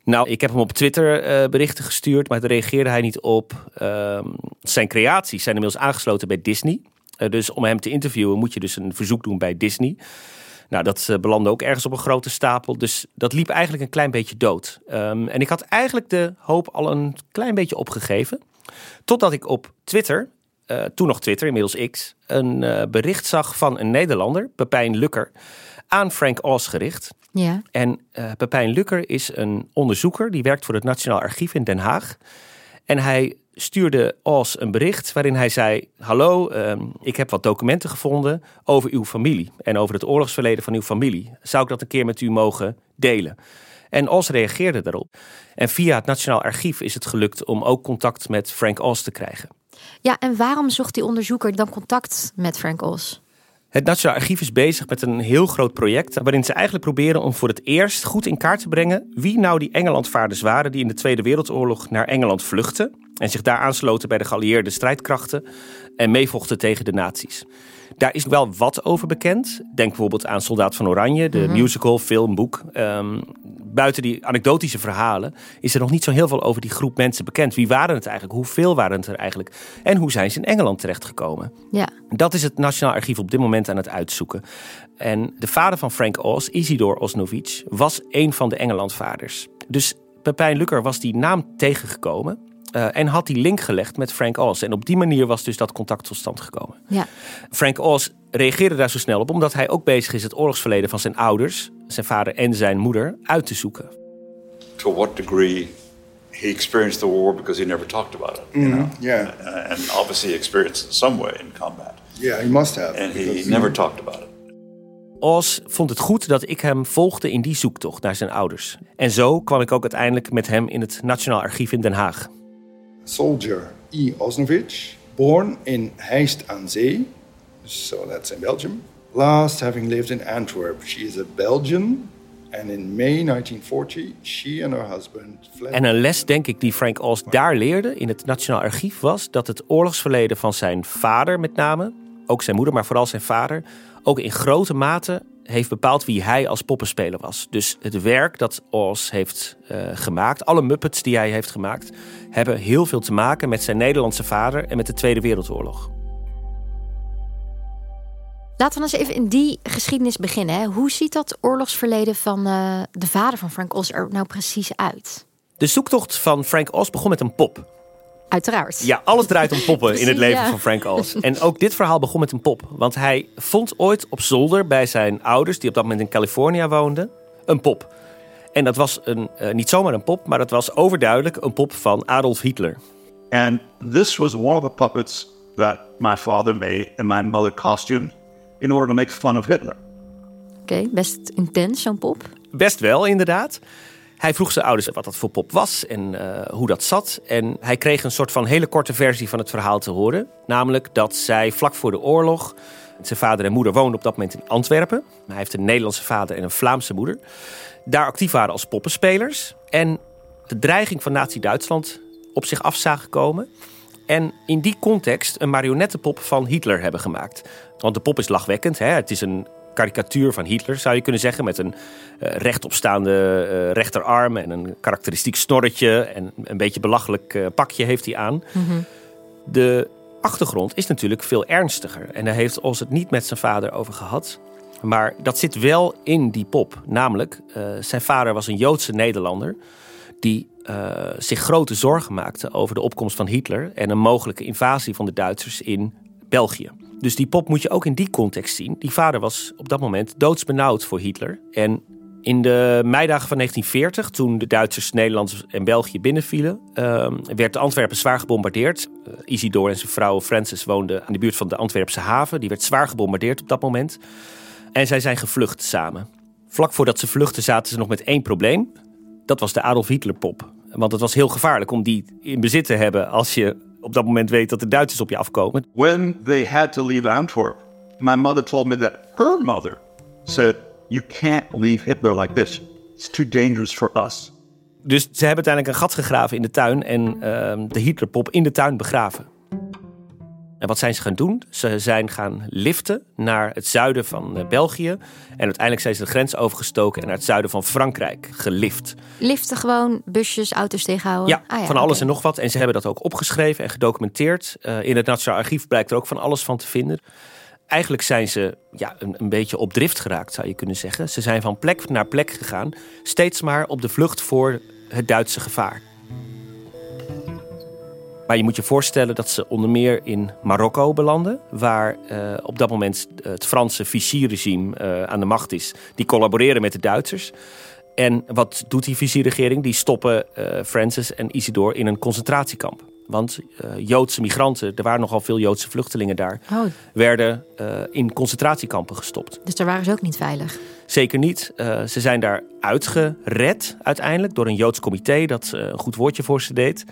Nou, 0.05 0.29
ik 0.29 0.41
heb 0.41 0.51
hem 0.51 0.61
op 0.61 0.73
Twitter 0.73 1.23
eh, 1.23 1.49
berichten 1.49 1.85
gestuurd, 1.85 2.29
maar 2.29 2.41
daar 2.41 2.51
reageerde 2.51 2.91
hij 2.91 3.01
niet 3.01 3.21
op. 3.21 3.71
Ehm, 3.75 4.27
zijn 4.61 4.89
creaties 4.89 5.43
zijn 5.43 5.55
inmiddels 5.55 5.83
aangesloten 5.83 6.29
bij 6.29 6.43
Disney. 6.43 6.81
Eh, 7.17 7.29
dus 7.29 7.51
om 7.51 7.65
hem 7.65 7.81
te 7.81 7.91
interviewen 7.91 8.39
moet 8.39 8.53
je 8.53 8.61
dus 8.61 8.77
een 8.77 8.95
verzoek 8.95 9.23
doen 9.23 9.39
bij 9.39 9.57
Disney. 9.57 9.97
Nou, 10.69 10.85
dat 10.85 11.07
eh, 11.09 11.19
belandde 11.19 11.51
ook 11.51 11.63
ergens 11.63 11.87
op 11.87 11.93
een 11.93 11.99
grote 11.99 12.31
stapel. 12.31 12.79
Dus 12.79 13.07
dat 13.15 13.33
liep 13.33 13.49
eigenlijk 13.49 13.83
een 13.83 13.89
klein 13.89 14.11
beetje 14.11 14.37
dood. 14.37 14.81
Ehm, 14.87 15.29
en 15.29 15.41
ik 15.41 15.49
had 15.49 15.61
eigenlijk 15.61 16.09
de 16.09 16.35
hoop 16.39 16.69
al 16.69 16.91
een 16.91 17.17
klein 17.33 17.55
beetje 17.55 17.77
opgegeven. 17.77 18.41
Totdat 19.05 19.33
ik 19.33 19.49
op 19.49 19.73
Twitter, 19.85 20.29
eh, 20.67 20.85
toen 20.85 21.07
nog 21.07 21.21
Twitter, 21.21 21.47
inmiddels 21.47 21.91
X, 21.91 22.15
een 22.27 22.63
eh, 22.63 22.87
bericht 22.91 23.27
zag 23.27 23.57
van 23.59 23.79
een 23.79 23.91
Nederlander, 23.91 24.51
Pepijn 24.57 24.97
Lukker, 24.97 25.33
aan 25.87 26.13
Frank 26.13 26.45
Oz 26.45 26.69
gericht. 26.69 27.15
Ja. 27.33 27.63
En 27.71 28.01
eh 28.13 28.31
Pepijn 28.37 28.71
Lukker 28.71 29.09
is 29.09 29.37
een 29.37 29.71
onderzoeker 29.73 30.31
die 30.31 30.43
werkt 30.43 30.65
voor 30.65 30.75
het 30.75 30.85
Nationaal 30.85 31.21
Archief 31.21 31.55
in 31.55 31.65
Den 31.65 31.79
Haag. 31.79 32.17
En 32.89 32.99
hij 32.99 33.37
stuurde 33.55 34.17
Oz 34.23 34.55
een 34.59 34.71
bericht 34.71 35.13
waarin 35.13 35.35
hij 35.35 35.49
zei: 35.49 35.89
Hallo, 35.99 36.49
ehm, 36.49 36.83
ik 37.01 37.17
heb 37.17 37.31
wat 37.31 37.43
documenten 37.43 37.91
gevonden 37.91 38.43
over 38.65 38.91
uw 38.93 39.05
familie 39.05 39.51
en 39.63 39.79
over 39.79 39.95
het 39.95 40.05
oorlogsverleden 40.05 40.65
van 40.65 40.75
uw 40.75 40.83
familie. 40.83 41.37
Zou 41.43 41.63
ik 41.63 41.69
dat 41.69 41.81
een 41.81 41.87
keer 41.87 42.05
met 42.05 42.21
u 42.21 42.31
mogen 42.31 42.77
delen? 42.97 43.37
En 43.91 44.09
Oz 44.09 44.29
reageerde 44.29 44.83
daarop. 44.83 45.17
En 45.55 45.69
via 45.69 45.95
het 45.95 46.07
Nationaal 46.07 46.43
Archief 46.43 46.81
is 46.81 46.95
het 46.95 47.07
gelukt 47.07 47.45
om 47.45 47.63
ook 47.63 47.83
contact 47.83 48.29
met 48.29 48.51
Frank 48.51 48.81
Oz 48.81 49.01
te 49.01 49.11
krijgen. 49.11 49.49
Ja, 50.01 50.19
en 50.19 50.37
waarom 50.37 50.71
zocht 50.71 50.95
die 50.95 51.05
onderzoeker 51.05 51.57
dan 51.57 51.71
contact 51.71 52.33
met 52.35 52.59
Frank 52.59 52.83
Oz? 52.83 53.19
Het 53.69 53.85
Nationaal 53.85 54.17
Archief 54.17 54.41
is 54.41 54.53
bezig 54.53 54.87
met 54.87 55.03
een 55.03 55.19
heel 55.19 55.47
groot 55.47 55.73
project 55.73 56.15
waarin 56.23 56.45
ze 56.45 56.53
eigenlijk 56.53 56.85
proberen 56.85 57.23
om 57.23 57.35
voor 57.35 57.49
het 57.49 57.67
eerst 57.67 58.05
goed 58.05 58.27
in 58.27 58.37
kaart 58.37 58.61
te 58.61 58.69
brengen 58.69 59.11
wie 59.15 59.39
nou 59.39 59.59
die 59.59 59.71
Engelandvaarders 59.71 60.41
waren 60.41 60.73
die 60.73 60.81
in 60.81 60.89
de 60.89 60.95
Tweede 60.95 61.23
Wereldoorlog 61.23 61.91
naar 61.91 62.05
Engeland 62.05 62.43
vluchtten 62.43 62.93
en 63.17 63.31
zich 63.31 63.43
daar 63.43 63.59
aansloten 63.59 64.09
bij 64.09 64.19
de 64.19 64.25
geallieerde 64.25 64.71
strijdkrachten 64.71 65.45
en 65.97 66.11
meevochten 66.11 66.59
tegen 66.59 66.85
de 66.85 66.93
nazi's. 66.93 67.45
Daar 67.97 68.15
is 68.15 68.27
wel 68.27 68.53
wat 68.53 68.85
over 68.85 69.07
bekend. 69.07 69.61
Denk 69.75 69.89
bijvoorbeeld 69.89 70.27
aan 70.27 70.41
Soldaat 70.41 70.77
van 70.77 70.89
Oranje, 70.89 71.29
de 71.29 71.49
musical, 71.49 71.99
film, 71.99 72.35
boek. 72.35 72.63
Ehm, 72.73 73.21
buiten 73.65 74.03
die 74.03 74.27
anekdotische 74.27 74.79
verhalen 74.79 75.35
is 75.61 75.75
er 75.75 75.81
nog 75.81 75.91
niet 75.91 76.05
zo 76.05 76.11
heel 76.11 76.29
veel 76.29 76.43
over 76.43 76.61
die 76.61 76.71
groep 76.71 76.97
mensen 76.97 77.25
bekend. 77.25 77.55
Wie 77.55 77.69
waren 77.69 77.95
het 77.95 78.07
eigenlijk? 78.07 78.37
Hoeveel 78.37 78.75
waren 78.75 78.97
het 78.97 79.07
er 79.07 79.17
eigenlijk? 79.17 79.53
En 79.83 79.97
hoe 79.97 80.11
zijn 80.11 80.31
ze 80.31 80.39
in 80.39 80.45
Engeland 80.45 80.79
terechtgekomen? 80.79 81.53
Ja. 81.71 81.89
Dat 82.09 82.35
is 82.35 82.43
het 82.43 82.59
Nationaal 82.59 82.95
Archief 82.95 83.19
op 83.19 83.31
dit 83.31 83.41
moment 83.41 83.69
aan 83.69 83.77
het 83.77 83.89
uitzoeken. 83.89 84.43
En 84.97 85.35
de 85.39 85.47
vader 85.47 85.79
van 85.79 85.91
Frank 85.91 86.25
Oz, 86.25 86.49
Isidor 86.49 86.97
Osnovic, 86.97 87.63
was 87.69 88.01
een 88.09 88.33
van 88.33 88.49
de 88.49 88.57
Engelandvaders. 88.57 89.47
Dus 89.69 89.95
Pepijn 90.23 90.57
Lukker 90.57 90.83
was 90.83 91.01
die 91.01 91.17
naam 91.17 91.57
tegengekomen 91.57 92.39
eh, 92.71 92.97
en 92.97 93.07
had 93.07 93.27
die 93.27 93.37
link 93.37 93.61
gelegd 93.61 93.97
met 93.97 94.13
Frank 94.13 94.37
Oz. 94.39 94.63
En 94.63 94.73
op 94.73 94.85
die 94.85 94.97
manier 94.97 95.27
was 95.27 95.43
dus 95.43 95.57
dat 95.57 95.73
contact 95.73 96.05
tot 96.05 96.17
stand 96.17 96.41
gekomen. 96.41 96.77
Ja. 96.89 97.07
Frank 97.51 97.79
Oz 97.79 98.09
reageerde 98.31 98.75
daar 98.77 98.91
zo 98.91 98.99
snel 98.99 99.21
op 99.21 99.31
omdat 99.31 99.53
hij 99.53 99.69
ook 99.69 99.85
bezig 99.85 100.13
is 100.13 100.23
het 100.23 100.37
oorlogsverleden 100.37 100.91
van 100.91 100.99
zijn 100.99 101.17
ouders, 101.17 101.71
zijn 101.87 102.07
vader 102.07 102.35
en 102.35 102.55
zijn 102.55 102.79
moeder, 102.79 103.19
uit 103.23 103.47
te 103.47 103.55
zoeken. 103.55 103.89
to 104.77 104.95
what 104.95 105.17
degree 105.17 105.69
he 106.31 106.47
experienced 106.49 107.01
the 107.01 107.07
war 107.07 107.35
because 107.35 107.61
he 107.61 107.67
never 107.67 107.87
talked 107.87 108.15
about 108.15 108.37
it. 108.39 108.43
You 108.53 108.69
know? 108.73 108.87
Yeah, 109.01 109.29
Uh, 109.41 109.71
and 109.71 109.79
obviously 109.99 110.31
he 110.31 110.37
experienced 110.37 110.83
it 110.85 110.89
in 110.89 110.95
some 110.95 111.17
way 111.23 111.33
in 111.41 111.53
combat. 111.59 111.95
yeah, 112.21 112.39
he 112.41 112.49
must 112.49 112.77
have. 112.77 113.03
And 113.03 113.13
he 113.13 113.25
because, 113.25 113.49
never 113.49 113.73
talked 113.73 114.01
about 114.01 114.21
it. 114.21 114.27
Oz 115.21 115.59
vond 115.65 115.91
het 115.91 115.99
goed 115.99 116.29
dat 116.29 116.49
ik 116.49 116.61
hem 116.61 116.87
volgde 116.87 117.33
in 117.33 117.41
die 117.43 117.57
zoektocht 117.57 118.03
naar 118.03 118.17
zijn 118.17 118.31
ouders. 118.31 118.79
En 118.97 119.11
zo 119.11 119.41
kwam 119.41 119.61
ik 119.61 119.73
ook 119.73 119.83
uiteindelijk 119.83 120.31
met 120.33 120.47
hem 120.47 120.69
in 120.69 120.81
het 120.81 121.01
Nationaal 121.03 121.41
Archief 121.41 121.73
in 121.73 121.81
Den 121.81 121.93
Haag. 121.93 122.29
Soldier 123.09 123.73
E. 123.91 124.13
Osnovic, 124.17 124.97
born 125.15 125.57
in 125.63 125.93
Heist 125.97 126.45
aan 126.47 126.69
Zee, 126.69 127.07
so 127.65 128.07
that's 128.07 128.31
in 128.31 128.41
Belgium. 128.41 128.83
Last 129.13 129.61
having 129.61 129.89
lived 129.89 130.11
in 130.11 130.27
Antwerp, 130.27 130.83
she 130.85 131.01
is 131.01 131.19
a 131.19 131.25
Belgian, 131.35 132.11
and 132.51 132.71
in 132.71 132.97
May 132.97 133.25
1940, 133.25 134.15
she 134.23 134.65
and 134.65 134.73
her 134.73 134.89
husband. 134.89 135.51
En 135.71 135.85
een 135.85 136.01
les, 136.01 136.25
denk 136.25 136.47
ik, 136.47 136.61
die 136.61 136.73
Frank 136.73 137.03
Oz 137.03 137.23
daar 137.31 137.57
leerde 137.57 137.95
in 137.95 138.09
het 138.09 138.27
Nationaal 138.27 138.61
Archief 138.63 139.01
was 139.01 139.31
dat 139.31 139.47
het 139.47 139.63
oorlogsverleden 139.67 140.37
van 140.37 140.53
zijn 140.53 140.85
vader 140.85 141.41
met 141.41 141.55
name, 141.55 141.93
ook 142.27 142.43
zijn 142.43 142.57
moeder, 142.57 142.75
maar 142.75 142.87
vooral 142.87 143.07
zijn 143.07 143.23
vader, 143.23 143.63
ook 144.03 144.19
in 144.19 144.31
grote 144.31 144.75
mate 144.75 145.23
heeft 145.51 145.69
bepaald 145.69 146.05
wie 146.05 146.23
hij 146.23 146.49
als 146.49 146.63
poppenspeler 146.63 147.21
was. 147.21 147.47
Dus 147.51 147.77
het 147.81 148.03
werk 148.03 148.39
dat 148.39 148.63
Oz 148.71 149.11
heeft 149.11 149.57
eh, 149.69 149.79
gemaakt, 149.93 150.45
alle 150.45 150.63
Muppets 150.63 151.03
die 151.03 151.17
hij 151.17 151.31
heeft 151.31 151.51
gemaakt, 151.51 151.91
hebben 152.31 152.57
heel 152.57 152.87
veel 152.87 153.01
te 153.01 153.13
maken 153.13 153.49
met 153.49 153.63
zijn 153.63 153.77
Nederlandse 153.77 154.25
vader 154.25 154.67
en 154.67 154.77
met 154.77 154.87
de 154.87 154.93
Tweede 154.93 155.21
Wereldoorlog. 155.21 155.91
Laten 158.57 158.79
we 158.79 158.85
eens 158.85 159.03
even 159.03 159.15
in 159.15 159.29
die 159.29 159.59
geschiedenis 159.63 160.17
beginnen. 160.17 160.55
Hè. 160.55 160.67
Hoe 160.67 160.91
ziet 160.91 161.13
dat 161.13 161.39
oorlogsverleden 161.41 162.15
van 162.15 162.47
eh, 162.47 162.83
de 162.91 163.07
vader 163.07 163.39
van 163.39 163.51
Frank 163.51 163.75
Oz 163.75 163.91
er 163.91 164.09
nou 164.11 164.27
precies 164.27 164.77
uit? 164.77 165.27
De 165.57 165.67
zoektocht 165.67 166.17
van 166.17 166.45
Frank 166.45 166.75
Oz 166.75 166.91
begon 166.91 167.11
met 167.11 167.21
een 167.21 167.35
pop. 167.35 167.78
Uiteraard. 168.29 168.81
Ja, 168.87 169.01
alles 169.05 169.27
draait 169.27 169.53
om 169.53 169.65
poppen 169.65 170.01
in 170.01 170.09
het 170.09 170.17
leven 170.17 170.43
ja. 170.43 170.51
van 170.51 170.61
Frank 170.61 170.85
Oz. 170.85 171.15
En 171.21 171.41
ook 171.41 171.59
dit 171.59 171.75
verhaal 171.75 171.99
begon 171.99 172.21
met 172.21 172.33
een 172.33 172.41
pop. 172.41 172.63
Want 172.71 172.95
hij 172.95 173.29
vond 173.37 173.75
ooit 173.77 174.07
op 174.11 174.21
zolder 174.21 174.67
bij 174.67 174.87
zijn 174.87 175.23
ouders, 175.23 175.59
die 175.59 175.69
op 175.69 175.75
dat 175.75 175.83
moment 175.83 176.01
in 176.01 176.09
Californië 176.09 176.67
woonden, 176.67 177.11
een 177.45 177.61
pop. 177.61 177.95
En 178.53 178.65
dat 178.65 178.77
was 178.77 179.01
een, 179.05 179.29
eh, 179.37 179.55
niet 179.55 179.69
zomaar 179.69 179.95
een 179.95 180.03
pop, 180.03 180.27
maar 180.27 180.39
dat 180.39 180.51
was 180.51 180.75
overduidelijk 180.75 181.37
een 181.37 181.53
pop 181.53 181.73
van 181.73 182.09
Adolf 182.09 182.41
Hitler. 182.41 182.77
And 183.31 183.61
this 183.91 184.17
was 184.17 184.35
one 184.35 184.55
of 184.57 184.63
the 184.63 184.71
puppets 184.71 185.29
that 185.57 185.79
my 185.99 186.17
father 186.17 186.57
made 186.57 186.89
in 186.97 187.07
my 187.07 187.23
mother 187.23 187.55
costume 187.55 188.11
in 188.59 188.73
order 188.73 188.89
to 188.89 188.95
make 188.95 189.13
fun 189.13 189.39
of 189.39 189.47
Hitler. 189.47 189.77
Oké, 190.61 190.89
best 190.91 191.33
intens 191.35 191.83
zo'n 191.83 191.99
pop. 191.99 192.23
Best 192.51 192.81
wel, 192.81 193.07
inderdaad. 193.07 193.61
Hij 194.19 194.35
vroeg 194.35 194.53
zijn 194.53 194.65
ouders 194.65 194.89
wat 194.89 195.05
dat 195.05 195.17
voor 195.17 195.29
pop 195.29 195.53
was 195.53 195.87
en 195.87 196.15
eh, 196.15 196.55
hoe 196.55 196.67
dat 196.67 196.83
zat. 196.83 197.21
En 197.27 197.57
hij 197.61 197.77
kreeg 197.77 198.05
een 198.05 198.11
soort 198.11 198.33
van 198.33 198.47
hele 198.47 198.67
korte 198.67 198.95
versie 198.95 199.29
van 199.29 199.39
het 199.39 199.51
verhaal 199.51 199.79
te 199.79 199.91
horen. 199.91 200.29
Namelijk 200.47 200.89
dat 200.93 201.17
zij 201.17 201.53
vlak 201.53 201.75
voor 201.75 201.91
de 201.91 202.01
oorlog... 202.01 202.55
Zijn 203.03 203.19
vader 203.19 203.45
en 203.45 203.53
moeder 203.53 203.73
woonden 203.73 203.95
op 203.95 204.03
dat 204.03 204.17
moment 204.17 204.35
in 204.35 204.49
Antwerpen. 204.49 205.05
Hij 205.27 205.37
heeft 205.37 205.55
een 205.55 205.65
Nederlandse 205.65 206.05
vader 206.05 206.37
en 206.37 206.43
een 206.43 206.51
Vlaamse 206.51 206.95
moeder. 206.95 207.19
Daar 207.85 208.07
actief 208.07 208.31
waren 208.31 208.53
als 208.53 208.65
poppenspelers. 208.65 209.55
En 209.69 209.99
de 210.47 210.59
dreiging 210.59 211.03
van 211.03 211.13
Nazi-Duitsland 211.13 212.01
op 212.35 212.45
zich 212.45 212.63
af 212.63 212.77
zagen 212.77 213.09
komen. 213.09 213.49
En 214.07 214.33
in 214.47 214.61
die 214.61 214.77
context 214.81 215.41
een 215.41 215.51
marionettenpop 215.51 216.19
van 216.19 216.47
Hitler 216.47 216.81
hebben 216.81 217.01
gemaakt. 217.01 217.43
Want 217.79 217.95
de 217.95 218.01
pop 218.01 218.19
is 218.19 218.29
lachwekkend. 218.29 218.79
Hè? 218.79 218.87
Het 218.87 219.11
is 219.11 219.21
een 219.21 219.47
karikatuur 219.79 220.33
van 220.33 220.45
Hitler, 220.45 220.77
zou 220.77 220.95
je 220.95 221.01
kunnen 221.01 221.21
zeggen. 221.21 221.45
Met 221.45 221.59
een 221.59 221.75
eh, 222.19 222.37
rechtopstaande 222.37 223.47
eh, 223.51 223.73
rechterarm 223.73 224.37
en 224.37 224.51
een 224.51 224.75
karakteristiek 224.81 225.37
snorretje. 225.37 226.01
En 226.01 226.33
een 226.45 226.57
beetje 226.57 226.81
belachelijk 226.81 227.35
eh, 227.35 227.47
pakje 227.55 227.85
heeft 227.85 228.05
hij 228.05 228.17
aan. 228.17 228.43
De 229.45 229.89
achtergrond 230.21 230.77
is 230.77 230.87
natuurlijk 230.87 231.23
veel 231.23 231.45
ernstiger. 231.45 232.11
En 232.13 232.25
daar 232.25 232.35
heeft 232.35 232.61
Os 232.61 232.79
het 232.79 232.91
niet 232.91 233.11
met 233.11 233.27
zijn 233.27 233.41
vader 233.41 233.73
over 233.73 233.93
gehad. 233.93 234.41
Maar 234.81 235.15
dat 235.23 235.39
zit 235.39 235.59
wel 235.59 235.95
in 236.05 236.31
die 236.31 236.45
pop. 236.45 236.83
Namelijk, 236.87 237.41
zijn 237.81 238.01
vader 238.01 238.35
was 238.35 238.47
een 238.47 238.57
Joodse 238.57 238.93
Nederlander. 238.93 239.57
Die 240.21 240.49
zich 241.19 241.39
grote 241.39 241.75
zorgen 241.75 242.15
maakte 242.15 242.53
over 242.53 242.75
de 242.75 242.81
opkomst 242.81 243.17
van 243.17 243.27
Hitler. 243.27 243.73
En 243.75 243.91
een 243.91 243.99
mogelijke 243.99 244.45
invasie 244.45 244.95
van 244.95 245.07
de 245.07 245.13
Duitsers 245.13 245.61
in 245.61 245.95
België. 246.29 246.71
Dus 246.99 247.17
die 247.17 247.27
pop 247.27 247.49
moet 247.49 247.63
je 247.63 247.71
ook 247.71 247.87
in 247.87 247.95
die 247.95 248.11
context 248.11 248.57
zien. 248.57 248.77
Die 248.79 248.91
vader 248.91 249.21
was 249.21 249.53
op 249.57 249.69
dat 249.69 249.81
moment 249.81 250.15
doodsbenauwd 250.17 250.85
voor 250.85 251.01
Hitler. 251.01 251.41
En 251.51 251.83
in 252.21 252.43
de 252.43 252.83
meidagen 252.85 253.29
van 253.29 253.37
1940, 253.37 254.11
toen 254.11 254.39
de 254.39 254.47
Duitsers 254.47 254.93
Nederland 254.93 255.45
en 255.49 255.65
België 255.65 256.01
binnenvielen, 256.01 256.61
ehm, 256.75 257.17
werd 257.37 257.57
Antwerpen 257.57 257.97
zwaar 257.97 258.21
gebombardeerd. 258.21 258.89
Eh, 259.05 259.13
Isidor 259.25 259.69
en 259.69 259.77
zijn 259.77 259.91
vrouw 259.91 260.21
Francis 260.21 260.65
woonden 260.65 261.07
aan 261.07 261.13
de 261.13 261.19
buurt 261.19 261.37
van 261.37 261.49
de 261.49 261.57
Antwerpse 261.57 262.01
haven. 262.01 262.41
Die 262.41 262.49
werd 262.49 262.63
zwaar 262.63 262.89
gebombardeerd 262.89 263.41
op 263.41 263.49
dat 263.49 263.63
moment. 263.63 263.99
En 264.73 264.87
zij 264.87 265.01
zijn 265.01 265.17
gevlucht 265.17 265.63
samen. 265.63 266.09
Vlak 266.49 266.73
voordat 266.73 266.99
ze 266.99 267.07
vluchtten 267.07 267.43
zaten 267.43 267.73
ze 267.73 267.79
nog 267.79 267.89
met 267.89 268.03
één 268.03 268.23
probleem. 268.23 268.73
Dat 269.27 269.41
was 269.41 269.53
de 269.53 269.63
Adolf 269.63 269.89
Hitler 269.89 270.15
pop. 270.15 270.53
Want 270.71 270.93
het 270.93 271.01
was 271.01 271.15
heel 271.15 271.29
gevaarlijk 271.29 271.71
om 271.71 271.83
die 271.83 272.05
in 272.21 272.41
bezit 272.41 272.65
te 272.65 272.75
hebben 272.75 273.11
als 273.11 273.35
je 273.35 273.57
op 273.89 273.95
dat 273.95 274.05
moment 274.05 274.31
weet 274.31 274.49
dat 274.51 274.61
de 274.61 274.69
Duitsers 274.69 275.01
op 275.01 275.11
je 275.11 275.17
afkomen. 275.17 275.67
When 275.75 276.21
they 276.25 276.47
had 276.47 276.73
to 276.73 276.87
leave 276.87 277.11
Antwerp, 277.11 277.57
my 277.99 278.15
mother 278.15 278.45
told 278.45 278.67
me 278.67 278.77
that 278.77 278.93
her 279.15 279.45
mother 279.45 279.79
said, 280.25 280.57
You 280.89 281.03
can't 281.21 281.45
leave 281.53 281.85
Hitler 281.85 282.21
like 282.21 282.33
this. 282.33 282.63
It's 282.95 283.11
too 283.11 283.29
dangerous 283.29 283.75
for 283.75 283.91
us. 284.05 284.33
Dus 284.83 285.03
ze 285.03 285.27
hebben 285.27 285.45
uiteindelijk 285.45 285.75
een 285.75 285.81
gat 285.81 285.95
gegraven 285.95 286.37
in 286.37 286.43
de 286.43 286.51
tuin 286.51 286.83
en 286.83 287.23
ehm, 287.23 287.69
de 287.69 287.81
Hitlerpop 287.81 288.31
in 288.31 288.43
de 288.43 288.51
tuin 288.51 288.77
begraven. 288.77 289.27
En 290.59 290.69
wat 290.69 290.79
zijn 290.79 290.95
ze 290.95 291.03
gaan 291.03 291.15
doen? 291.15 291.43
Ze 291.51 291.79
zijn 291.79 292.11
gaan 292.11 292.47
liften 292.49 293.03
naar 293.17 293.51
het 293.55 293.67
zuiden 293.67 294.05
van 294.05 294.39
eh, 294.39 294.47
België. 294.47 294.89
En 294.89 295.45
uiteindelijk 295.45 295.81
zijn 295.81 295.95
ze 295.95 296.05
de 296.05 296.11
grens 296.11 296.37
overgestoken 296.37 297.01
en 297.03 297.09
naar 297.09 297.17
het 297.17 297.27
zuiden 297.27 297.51
van 297.51 297.65
Frankrijk 297.65 298.29
gelift. 298.33 298.95
Liften 299.19 299.57
gewoon 299.57 300.03
busjes, 300.05 300.53
auto's 300.53 300.83
tegenhouden? 300.83 301.29
Ja, 301.49 301.57
Ah 301.57 301.67
van 301.67 301.77
alles 301.77 302.01
en 302.01 302.07
nog 302.07 302.23
wat. 302.23 302.39
En 302.39 302.51
ze 302.51 302.57
hebben 302.57 302.75
dat 302.75 302.87
ook 302.87 303.05
opgeschreven 303.05 303.65
en 303.65 303.71
gedocumenteerd. 303.71 304.57
Eh, 304.61 304.83
in 304.83 304.97
het 304.97 305.07
Nationaal 305.07 305.39
Archief 305.39 305.69
blijkt 305.69 305.91
er 305.91 305.97
ook 305.97 306.07
van 306.07 306.19
alles 306.19 306.43
van 306.43 306.57
te 306.57 306.67
vinden. 306.67 307.01
Eigenlijk 307.67 308.03
zijn 308.03 308.29
ze 308.29 308.57
ja, 308.73 308.97
een, 308.99 309.15
een 309.19 309.29
beetje 309.29 309.57
op 309.57 309.73
drift 309.73 310.01
geraakt, 310.01 310.35
zou 310.35 310.47
je 310.49 310.55
kunnen 310.55 310.77
zeggen. 310.77 311.09
Ze 311.09 311.21
zijn 311.21 311.43
van 311.43 311.59
plek 311.59 311.89
naar 311.89 312.07
plek 312.07 312.31
gegaan, 312.31 312.71
steeds 313.03 313.43
maar 313.43 313.67
op 313.67 313.83
de 313.83 313.89
vlucht 313.89 314.21
voor 314.21 314.61
het 314.89 315.09
Duitse 315.09 315.41
gevaar. 315.41 315.83
Maar 318.29 318.37
je 318.37 318.43
moet 318.43 318.57
je 318.57 318.63
voorstellen 318.63 319.15
dat 319.15 319.29
ze 319.29 319.49
onder 319.49 319.71
meer 319.71 320.01
in 320.05 320.31
Marokko 320.43 320.93
belanden, 320.93 321.41
waar 321.51 321.97
eh, 322.09 322.35
op 322.43 322.59
dat 322.59 322.71
moment 322.71 323.07
het 323.23 323.47
Franse 323.47 323.85
Vichy-regime 323.85 324.77
eh, 324.77 325.03
aan 325.03 325.21
de 325.21 325.27
macht 325.27 325.53
is. 325.53 325.75
Die 325.95 326.07
collaboreren 326.07 326.63
met 326.63 326.73
de 326.73 326.79
Duitsers. 326.79 327.33
En 327.95 328.25
wat 328.27 328.65
doet 328.69 328.85
die 328.85 328.97
Vichy-regering? 328.97 329.63
Die 329.63 329.73
stoppen 329.73 330.35
eh, 330.35 330.65
Francis 330.65 331.15
en 331.15 331.37
Isidore 331.37 331.75
in 331.75 331.87
een 331.87 331.99
concentratiekamp. 331.99 332.83
Want 333.07 333.39
eh, 333.59 333.71
Joodse 333.77 334.21
migranten, 334.21 334.73
er 334.75 334.83
waren 334.83 335.01
nogal 335.01 335.21
veel 335.21 335.39
Joodse 335.39 335.71
vluchtelingen 335.71 336.17
daar, 336.17 336.41
Oh, 336.53 336.65
werden 336.95 337.45
eh, 337.57 337.81
in 337.91 338.13
concentratiekampen 338.13 338.97
gestopt. 338.97 339.41
dus 339.45 339.55
daar 339.55 339.67
waren 339.67 339.85
ze 339.85 339.91
ook 339.91 340.03
niet 340.03 340.17
veilig. 340.17 340.59
Zeker 340.87 341.19
niet. 341.19 341.53
Eh, 341.57 341.85
ze 341.85 342.01
zijn 342.01 342.21
daar 342.21 342.43
uitgered 342.61 343.77
uiteindelijk 343.83 344.35
door 344.35 344.47
een 344.47 344.55
Joods 344.55 344.81
comité 344.81 345.25
dat 345.25 345.51
eh, 345.55 345.61
een 345.61 345.79
goed 345.79 345.97
woordje 345.97 346.23
voor 346.23 346.43
ze 346.43 346.53
deed. 346.53 346.85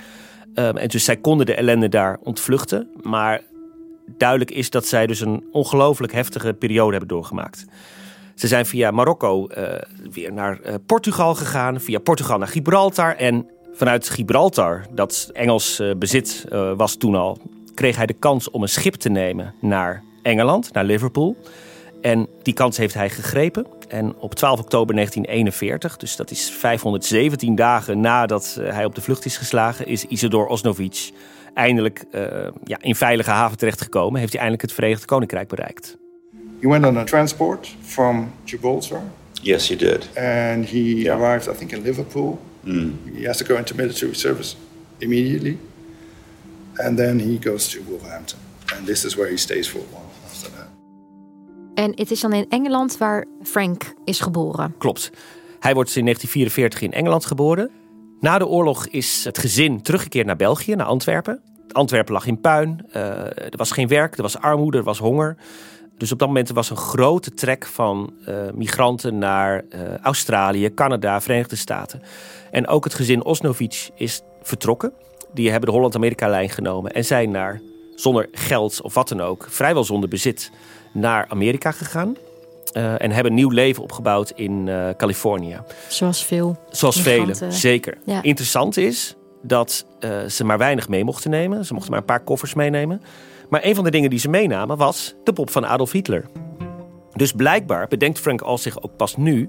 Ehm, 0.55 0.77
en 0.77 0.89
dus 0.89 1.05
zij 1.05 1.17
konden 1.17 1.47
de 1.47 1.55
ellende 1.55 1.89
daar 1.89 2.19
ontvluchten. 2.23 2.89
Maar 3.03 3.43
duidelijk 4.17 4.51
is 4.51 4.71
dat 4.71 4.87
zij 4.87 5.07
dus 5.07 5.21
een 5.21 5.45
ongelooflijk 5.53 6.13
heftige 6.13 6.53
periode 6.53 6.91
hebben 6.91 7.09
doorgemaakt. 7.09 7.65
Ze 8.35 8.47
zijn 8.47 8.67
via 8.67 8.91
Marokko 8.91 9.47
eh, 9.47 9.83
weer 10.13 10.33
naar 10.33 10.61
eh, 10.61 10.75
Portugal 10.87 11.35
gegaan, 11.35 11.81
via 11.81 11.99
Portugal 11.99 12.39
naar 12.39 12.49
Gibraltar. 12.49 13.17
En 13.17 13.51
vanuit 13.73 14.09
Gibraltar, 14.09 14.87
dat 14.95 15.31
Engels 15.33 15.79
eh, 15.79 15.91
bezit 15.99 16.45
was 16.77 16.97
toen 16.97 17.15
al, 17.15 17.39
kreeg 17.75 17.97
hij 17.97 18.07
de 18.07 18.13
kans 18.19 18.51
om 18.51 18.63
een 18.63 18.69
schip 18.69 18.95
te 18.95 19.09
nemen 19.09 19.55
naar 19.61 20.03
Engeland, 20.23 20.73
naar 20.73 20.85
Liverpool. 20.85 21.37
En 22.07 22.29
die 22.43 22.55
kans 22.55 22.77
heeft 22.77 22.95
hij 22.95 23.11
gegrepen. 23.11 23.67
En 23.89 24.17
op 24.17 24.35
12 24.35 24.61
oktober 24.61 24.95
1941, 24.95 25.97
dus 25.97 26.17
dat 26.17 26.31
is 26.31 26.51
517 26.51 27.55
dagen 27.55 28.01
nadat 28.01 28.57
eh, 28.61 28.73
hij 28.73 28.85
op 28.85 28.95
de 28.95 29.01
vlucht 29.01 29.25
is 29.25 29.37
geslagen, 29.37 29.87
is 29.87 30.05
Isidor 30.05 30.47
Osnovic 30.47 31.11
eindelijk 31.55 32.05
eh, 32.11 32.23
ja, 32.65 32.79
in 32.81 32.95
veilige 32.95 33.31
haven 33.31 33.59
terechtgekomen. 33.59 34.21
Heeft 34.21 34.33
hij 34.33 34.41
eindelijk 34.41 34.69
het 34.69 34.73
Verenigd 34.73 35.05
Koninkrijk 35.05 35.49
bereikt. 35.49 35.97
He 36.61 36.69
went 36.69 36.87
on 36.87 36.97
a 36.97 37.05
transport 37.05 37.77
from 37.83 38.33
Gibraltar 38.45 39.03
Yes, 39.43 39.69
he 39.69 39.77
did. 39.77 40.09
and 40.17 40.69
he 40.69 41.13
arrived, 41.13 41.55
I 41.55 41.59
think, 41.59 41.73
in 41.73 41.83
Liverpool. 41.83 42.39
He 43.15 43.27
has 43.27 43.37
to 43.37 43.45
go 43.45 43.57
into 43.57 43.75
military 43.75 44.15
service 44.15 44.57
immediately. 44.99 45.59
And 46.75 46.97
then 46.97 47.19
he 47.19 47.39
goes 47.51 47.69
to 47.69 47.79
Wolverhampton. 47.89 48.39
And 48.77 48.87
this 48.87 49.05
is 49.05 49.15
where 49.15 49.31
he 49.31 49.37
stays 49.37 49.69
for 49.69 49.79
a 49.79 49.93
while. 49.93 50.06
En 51.77 51.93
het 51.95 52.11
is 52.11 52.21
dan 52.21 52.33
in 52.33 52.47
Engeland 52.49 52.99
waar 52.99 53.25
Frank 53.43 53.95
is 54.05 54.21
geboren. 54.21 54.75
Klopt. 54.79 55.11
Hij 55.61 55.75
wordt 55.75 55.97
in 55.97 56.03
1944 56.03 56.81
in 56.81 56.93
Engeland 56.93 57.25
geboren. 57.27 57.71
Na 58.21 58.39
de 58.39 58.47
oorlog 58.47 58.87
is 58.87 59.25
het 59.25 59.39
gezin 59.39 59.83
teruggekeerd 59.83 60.27
naar 60.27 60.37
België, 60.37 60.75
naar 60.75 60.87
Antwerpen. 60.87 61.41
Antwerpen 61.73 62.13
lag 62.13 62.27
in 62.27 62.41
puin. 62.41 62.87
eh, 62.91 63.03
er 63.25 63.57
was 63.57 63.71
geen 63.71 63.89
werk, 63.89 64.17
er 64.17 64.23
was 64.23 64.39
armoede, 64.39 64.79
er 64.79 64.85
was 64.85 64.99
honger. 64.99 65.37
Dus 65.99 66.13
op 66.13 66.19
dat 66.19 66.29
moment 66.29 66.51
was 66.51 66.71
een 66.71 66.77
grote 66.77 67.31
trek 67.35 67.67
van 67.67 68.13
eh, 68.25 68.35
migranten 68.55 69.19
naar 69.19 69.65
eh, 69.69 69.97
Australië, 69.97 70.75
Canada, 70.75 71.21
Verenigde 71.21 71.57
Staten. 71.57 72.03
En 72.51 72.67
ook 72.67 72.85
het 72.85 72.95
gezin 72.95 73.25
Osnovic 73.25 73.91
is 73.95 74.23
vertrokken. 74.43 74.93
Die 75.35 75.51
hebben 75.51 75.69
de 75.69 75.75
Holland-Amerika-lijn 75.75 76.49
genomen 76.49 76.93
en 76.93 77.05
zijn 77.05 77.31
naar, 77.31 77.61
zonder 77.95 78.29
geld 78.33 78.81
of 78.81 78.95
wat 78.95 79.09
dan 79.09 79.21
ook, 79.21 79.47
vrijwel 79.49 79.85
zonder 79.85 80.09
bezit, 80.09 80.51
naar 81.01 81.27
Amerika 81.29 81.71
gegaan. 81.71 82.17
Eh, 82.73 83.03
en 83.03 83.11
hebben 83.11 83.33
een 83.33 83.39
nieuw 83.39 83.51
leven 83.51 83.83
opgebouwd 83.83 84.31
in 84.31 84.69
eh, 84.69 84.89
Californië. 84.97 85.61
Zoals 85.89 86.25
veel. 86.25 86.59
Zoals 86.71 87.01
velen, 87.01 87.53
zeker. 87.53 87.99
Ja. 88.05 88.23
Interessant 88.23 88.77
is 88.77 89.17
dat 89.43 89.87
eh, 90.01 90.25
ze 90.25 90.45
maar 90.45 90.59
weinig 90.59 90.89
mee 90.89 91.05
mochten 91.05 91.31
nemen. 91.31 91.65
Ze 91.65 91.73
mochten 91.73 91.91
maar 91.91 92.01
een 92.01 92.07
paar 92.07 92.25
koffers 92.25 92.55
meenemen. 92.55 93.03
Maar 93.49 93.65
een 93.65 93.75
van 93.75 93.85
de 93.85 93.91
dingen 93.91 94.11
die 94.11 94.19
ze 94.19 94.29
meenamen 94.29 94.77
was 94.77 95.15
de 95.25 95.33
pop 95.33 95.51
van 95.51 95.67
Adolf 95.67 95.93
Hitler. 95.93 96.25
Dus 97.13 97.33
blijkbaar, 97.33 97.89
bedenkt 97.89 98.19
Frank 98.19 98.41
al 98.41 98.59
zich 98.59 98.83
ook 98.83 98.97
pas 98.97 99.17
nu, 99.17 99.49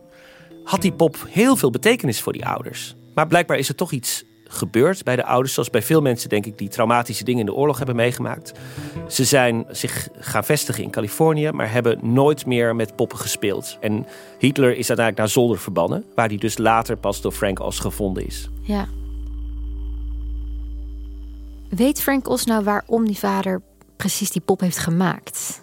had 0.63 0.81
die 0.81 0.93
pop 0.93 1.15
heel 1.29 1.55
veel 1.55 1.69
betekenis 1.69 2.21
voor 2.21 2.33
die 2.33 2.45
ouders. 2.45 2.95
Maar 3.15 3.27
blijkbaar 3.27 3.57
is 3.57 3.69
er 3.69 3.75
toch 3.75 3.91
iets 3.91 4.23
gebeurd 4.49 5.03
bij 5.03 5.15
de 5.15 5.23
ouders, 5.23 5.53
zoals 5.53 5.69
bij 5.69 5.81
veel 5.81 6.01
mensen, 6.01 6.29
denk 6.29 6.45
ik, 6.45 6.57
die 6.57 6.69
traumatische 6.69 7.23
dingen 7.23 7.39
in 7.39 7.45
de 7.45 7.53
oorlog 7.53 7.77
hebben 7.77 7.95
meegemaakt. 7.95 8.51
Ze 9.07 9.23
zijn 9.23 9.65
zich 9.69 10.07
gaan 10.19 10.43
vestigen 10.43 10.83
in 10.83 10.89
Californië, 10.89 11.51
maar 11.51 11.71
hebben 11.71 11.99
nooit 12.01 12.45
meer 12.45 12.75
met 12.75 12.95
poppen 12.95 13.17
gespeeld. 13.17 13.77
En 13.79 14.05
Hitler 14.39 14.69
is 14.69 14.87
uiteindelijk 14.87 15.17
naar 15.17 15.27
Zolder 15.27 15.59
verbannen, 15.59 16.05
waar 16.15 16.27
hij 16.27 16.37
dus 16.37 16.57
later 16.57 16.97
pas 16.97 17.21
door 17.21 17.31
Frank 17.31 17.59
Oz 17.59 17.81
gevonden 17.81 18.25
is. 18.25 18.49
Ja. 18.61 18.87
Weet 21.69 22.01
Frank 22.01 22.29
Os 22.29 22.45
nou 22.45 22.63
waarom 22.63 23.05
die 23.05 23.17
vader 23.17 23.61
precies 23.95 24.31
die 24.31 24.41
pop 24.41 24.59
heeft 24.59 24.77
gemaakt? 24.77 25.61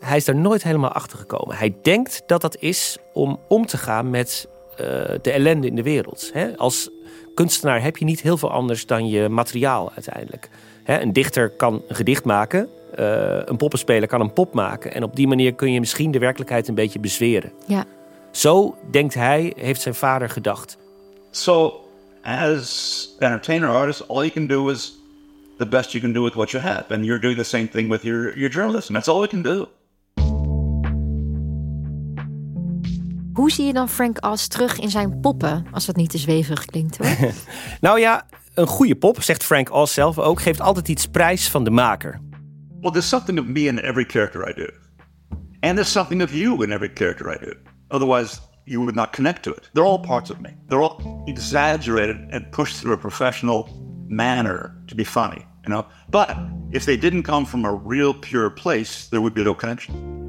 Hij 0.00 0.16
is 0.16 0.24
daar 0.24 0.36
nooit 0.36 0.62
helemaal 0.62 0.92
achter 0.92 1.18
gekomen. 1.18 1.56
Hij 1.56 1.76
denkt 1.82 2.22
dat 2.26 2.40
dat 2.40 2.56
is 2.58 2.98
om 3.12 3.40
om 3.48 3.66
te 3.66 3.76
gaan 3.76 4.10
met 4.10 4.48
eh, 4.76 4.86
de 5.22 5.30
ellende 5.30 5.66
in 5.66 5.74
de 5.74 5.82
wereld. 5.82 6.30
Hè? 6.32 6.56
Als 6.56 6.90
kunstenaar 7.38 7.82
heb 7.82 7.96
je 7.96 8.04
niet 8.04 8.20
heel 8.20 8.36
veel 8.36 8.50
anders 8.50 8.86
dan 8.86 9.08
je 9.08 9.28
materiaal 9.28 9.92
uiteindelijk. 9.94 10.48
Hè? 10.82 11.00
Een 11.00 11.12
dichter 11.12 11.50
kan 11.50 11.82
een 11.88 11.94
gedicht 11.94 12.24
maken. 12.24 12.68
eh, 12.94 13.40
een 13.44 13.56
poppenspeler 13.56 14.08
kan 14.08 14.20
een 14.20 14.32
pop 14.32 14.54
maken. 14.54 14.94
En 14.94 15.02
op 15.02 15.16
die 15.16 15.26
manier 15.26 15.54
kun 15.54 15.72
je 15.72 15.80
misschien 15.80 16.10
de 16.10 16.18
werkelijkheid 16.18 16.68
een 16.68 16.74
beetje 16.74 16.98
bezweren. 16.98 17.52
Ja. 17.66 17.84
Zo 18.30 18.76
denkt 18.90 19.14
hij, 19.14 19.52
heeft 19.56 19.80
zijn 19.80 19.94
vader 19.94 20.28
gedacht. 20.28 20.78
So, 21.30 21.80
as 22.22 23.16
an 23.18 23.26
entertainer 23.26 23.68
artist, 23.68 24.08
all 24.08 24.16
you 24.16 24.30
can 24.30 24.46
do 24.46 24.68
is 24.68 24.98
the 25.58 25.66
best 25.66 25.92
you 25.92 26.04
can 26.04 26.12
do 26.12 26.22
with 26.22 26.34
what 26.34 26.50
you 26.50 26.62
have. 26.62 26.94
And 26.94 27.04
you're 27.04 27.20
doing 27.20 27.38
the 27.38 27.44
same 27.44 27.68
thing 27.68 27.90
with 27.90 28.02
your, 28.02 28.38
your 28.38 28.54
journalism. 28.54 28.92
That's 28.92 29.08
all 29.08 29.16
you 29.16 29.28
can 29.28 29.42
do. 29.42 29.68
Hoe 33.48 33.56
zie 33.56 33.66
je 33.66 33.72
dan 33.72 33.88
Frank 33.88 34.18
As 34.18 34.46
terug 34.46 34.78
in 34.78 34.90
zijn 34.90 35.20
poppen? 35.20 35.66
Als 35.72 35.86
dat 35.86 35.96
niet 35.96 36.10
te 36.10 36.18
zweverig 36.18 36.64
klinkt 36.64 36.98
hoor. 36.98 37.32
Nou 37.80 38.00
ja, 38.00 38.26
een 38.54 38.66
goede 38.66 38.96
pop, 38.96 39.22
zegt 39.22 39.44
Frank 39.44 39.72
Oz 39.72 39.92
zelf 39.92 40.18
ook, 40.18 40.40
geeft 40.40 40.60
altijd 40.60 40.88
iets 40.88 41.06
prijs 41.06 41.48
van 41.50 41.64
de 41.64 41.70
maker. 41.70 42.20
Well, 42.80 42.90
there's 42.90 43.08
something 43.08 43.38
of 43.38 43.46
me 43.46 43.60
in 43.60 43.78
every 43.78 44.04
character 44.08 44.48
I 44.48 44.52
do. 44.52 44.66
And 45.60 45.74
there's 45.74 45.92
something 45.92 46.22
of 46.22 46.32
you 46.32 46.64
in 46.64 46.72
every 46.72 46.90
character 46.94 47.34
I 47.34 47.44
do. 47.44 47.52
Otherwise, 47.88 48.40
you 48.64 48.80
would 48.80 48.94
not 48.94 49.10
connect 49.10 49.42
to 49.42 49.50
it. 49.50 49.70
They're 49.72 49.88
all 49.88 50.00
parts 50.00 50.30
of 50.30 50.40
me. 50.40 50.50
They're 50.66 50.82
all 50.82 51.24
exaggerated 51.26 52.16
and 52.30 52.50
pushed 52.50 52.76
through 52.80 52.94
a 52.94 53.00
professional 53.00 53.68
manner 54.08 54.74
to 54.86 54.94
be 54.94 55.04
funny, 55.04 55.46
you 55.62 55.72
know? 55.72 55.86
But 56.08 56.28
if 56.70 56.84
they 56.84 56.98
didn't 56.98 57.22
come 57.22 57.46
from 57.46 57.64
a 57.64 57.72
real 57.72 58.14
pure 58.14 58.50
place, 58.50 59.08
there 59.08 59.20
would 59.20 59.34
be 59.34 59.42
no 59.42 59.54
connection. 59.54 60.27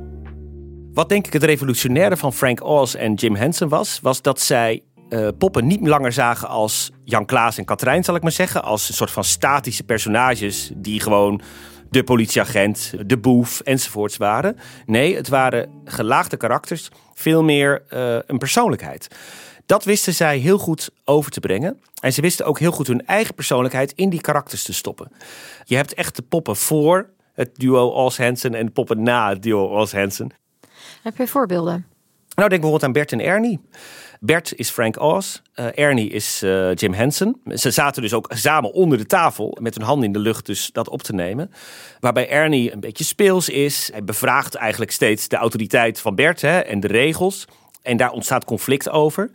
Wat 1.00 1.10
denk 1.10 1.28
ik 1.28 1.34
het 1.34 1.44
revolutionaire 1.44 2.18
van 2.18 2.34
Frank 2.34 2.64
Oz 2.64 2.96
en 2.96 3.14
Jim 3.14 3.36
Henson 3.36 3.70
was, 3.70 4.00
was 4.02 4.22
dat 4.22 4.42
zij 4.42 4.84
eh, 5.10 5.28
poppen 5.38 5.68
niet 5.68 5.88
langer 5.88 6.12
zagen 6.12 6.48
als 6.48 6.92
Jan 7.04 7.26
Klaas 7.26 7.58
en 7.58 7.66
Katrijn, 7.66 8.04
zal 8.04 8.16
ik 8.16 8.22
maar 8.22 8.32
zeggen. 8.32 8.64
Als 8.64 8.88
een 8.88 8.94
soort 8.94 9.12
van 9.12 9.24
statische 9.24 9.84
personages 9.84 10.72
die 10.76 11.00
gewoon 11.00 11.42
de 11.90 12.04
politieagent, 12.04 12.94
de 13.06 13.18
boef 13.18 13.60
enzovoorts 13.60 14.18
waren. 14.18 14.58
Nee, 14.86 15.16
het 15.16 15.28
waren 15.28 15.70
gelaagde 15.86 16.38
karakters, 16.38 16.90
veel 17.14 17.44
meer 17.44 17.84
eh, 17.90 18.18
een 18.26 18.38
persoonlijkheid. 18.38 19.08
Dat 19.66 19.84
wisten 19.84 20.14
zij 20.14 20.38
heel 20.38 20.58
goed 20.58 20.90
over 21.06 21.32
te 21.32 21.40
brengen. 21.40 21.80
En 22.02 22.14
ze 22.14 22.22
wisten 22.22 22.46
ook 22.46 22.60
heel 22.60 22.72
goed 22.72 22.88
hun 22.88 23.06
eigen 23.06 23.36
persoonlijkheid 23.36 23.92
in 23.92 24.10
die 24.10 24.22
karakters 24.22 24.64
te 24.64 24.74
stoppen. 24.74 25.12
Je 25.64 25.76
hebt 25.76 25.94
echt 25.94 26.16
de 26.16 26.22
poppen 26.22 26.56
voor 26.56 27.10
het 27.34 27.56
duo 27.56 27.88
Oz-Hansen 27.88 28.56
en 28.56 28.66
de 28.66 28.72
poppen 28.72 29.04
na 29.04 29.30
het 29.30 29.44
duo 29.44 29.80
Oz-Hansen. 29.80 30.32
Heb 31.02 31.18
je 31.18 31.28
voorbeelden? 31.28 31.86
Nou, 32.36 32.50
denk 32.50 32.62
bijvoorbeeld 32.62 32.84
aan 32.84 32.92
Bert 32.92 33.12
en 33.12 33.22
Ernie. 33.22 33.60
Bert 34.20 34.54
is 34.56 34.70
Frank 34.70 35.02
Oz, 35.02 35.40
eh, 35.54 35.66
Ernie 35.76 36.10
is 36.10 36.42
eh, 36.44 36.74
Jim 36.74 36.94
Henson. 36.94 37.42
Ze 37.46 37.72
zaten 37.72 38.02
dus 38.02 38.14
ook 38.14 38.32
samen 38.36 38.74
onder 38.74 38.98
de 38.98 39.06
tafel 39.06 39.58
met 39.62 39.76
hun 39.76 39.84
handen 39.84 40.06
in 40.06 40.14
de 40.14 40.20
lucht 40.20 40.46
dus 40.46 40.70
dat 40.72 40.90
op 40.90 41.02
te 41.02 41.14
nemen. 41.14 41.52
Waarbij 42.00 42.30
Ernie 42.30 42.72
een 42.72 42.80
beetje 42.80 43.04
speels 43.04 43.50
is. 43.50 43.90
Hij 43.92 44.04
bevraagt 44.04 44.56
eigenlijk 44.56 44.92
steeds 44.92 45.28
de 45.28 45.36
autoriteit 45.36 46.00
van 46.00 46.16
Bert 46.16 46.42
hè, 46.42 46.60
en 46.60 46.80
de 46.80 46.88
regels. 46.88 47.48
En 47.82 47.98
daar 47.98 48.12
ontstaat 48.12 48.46
conflict 48.46 48.90
over. 48.90 49.32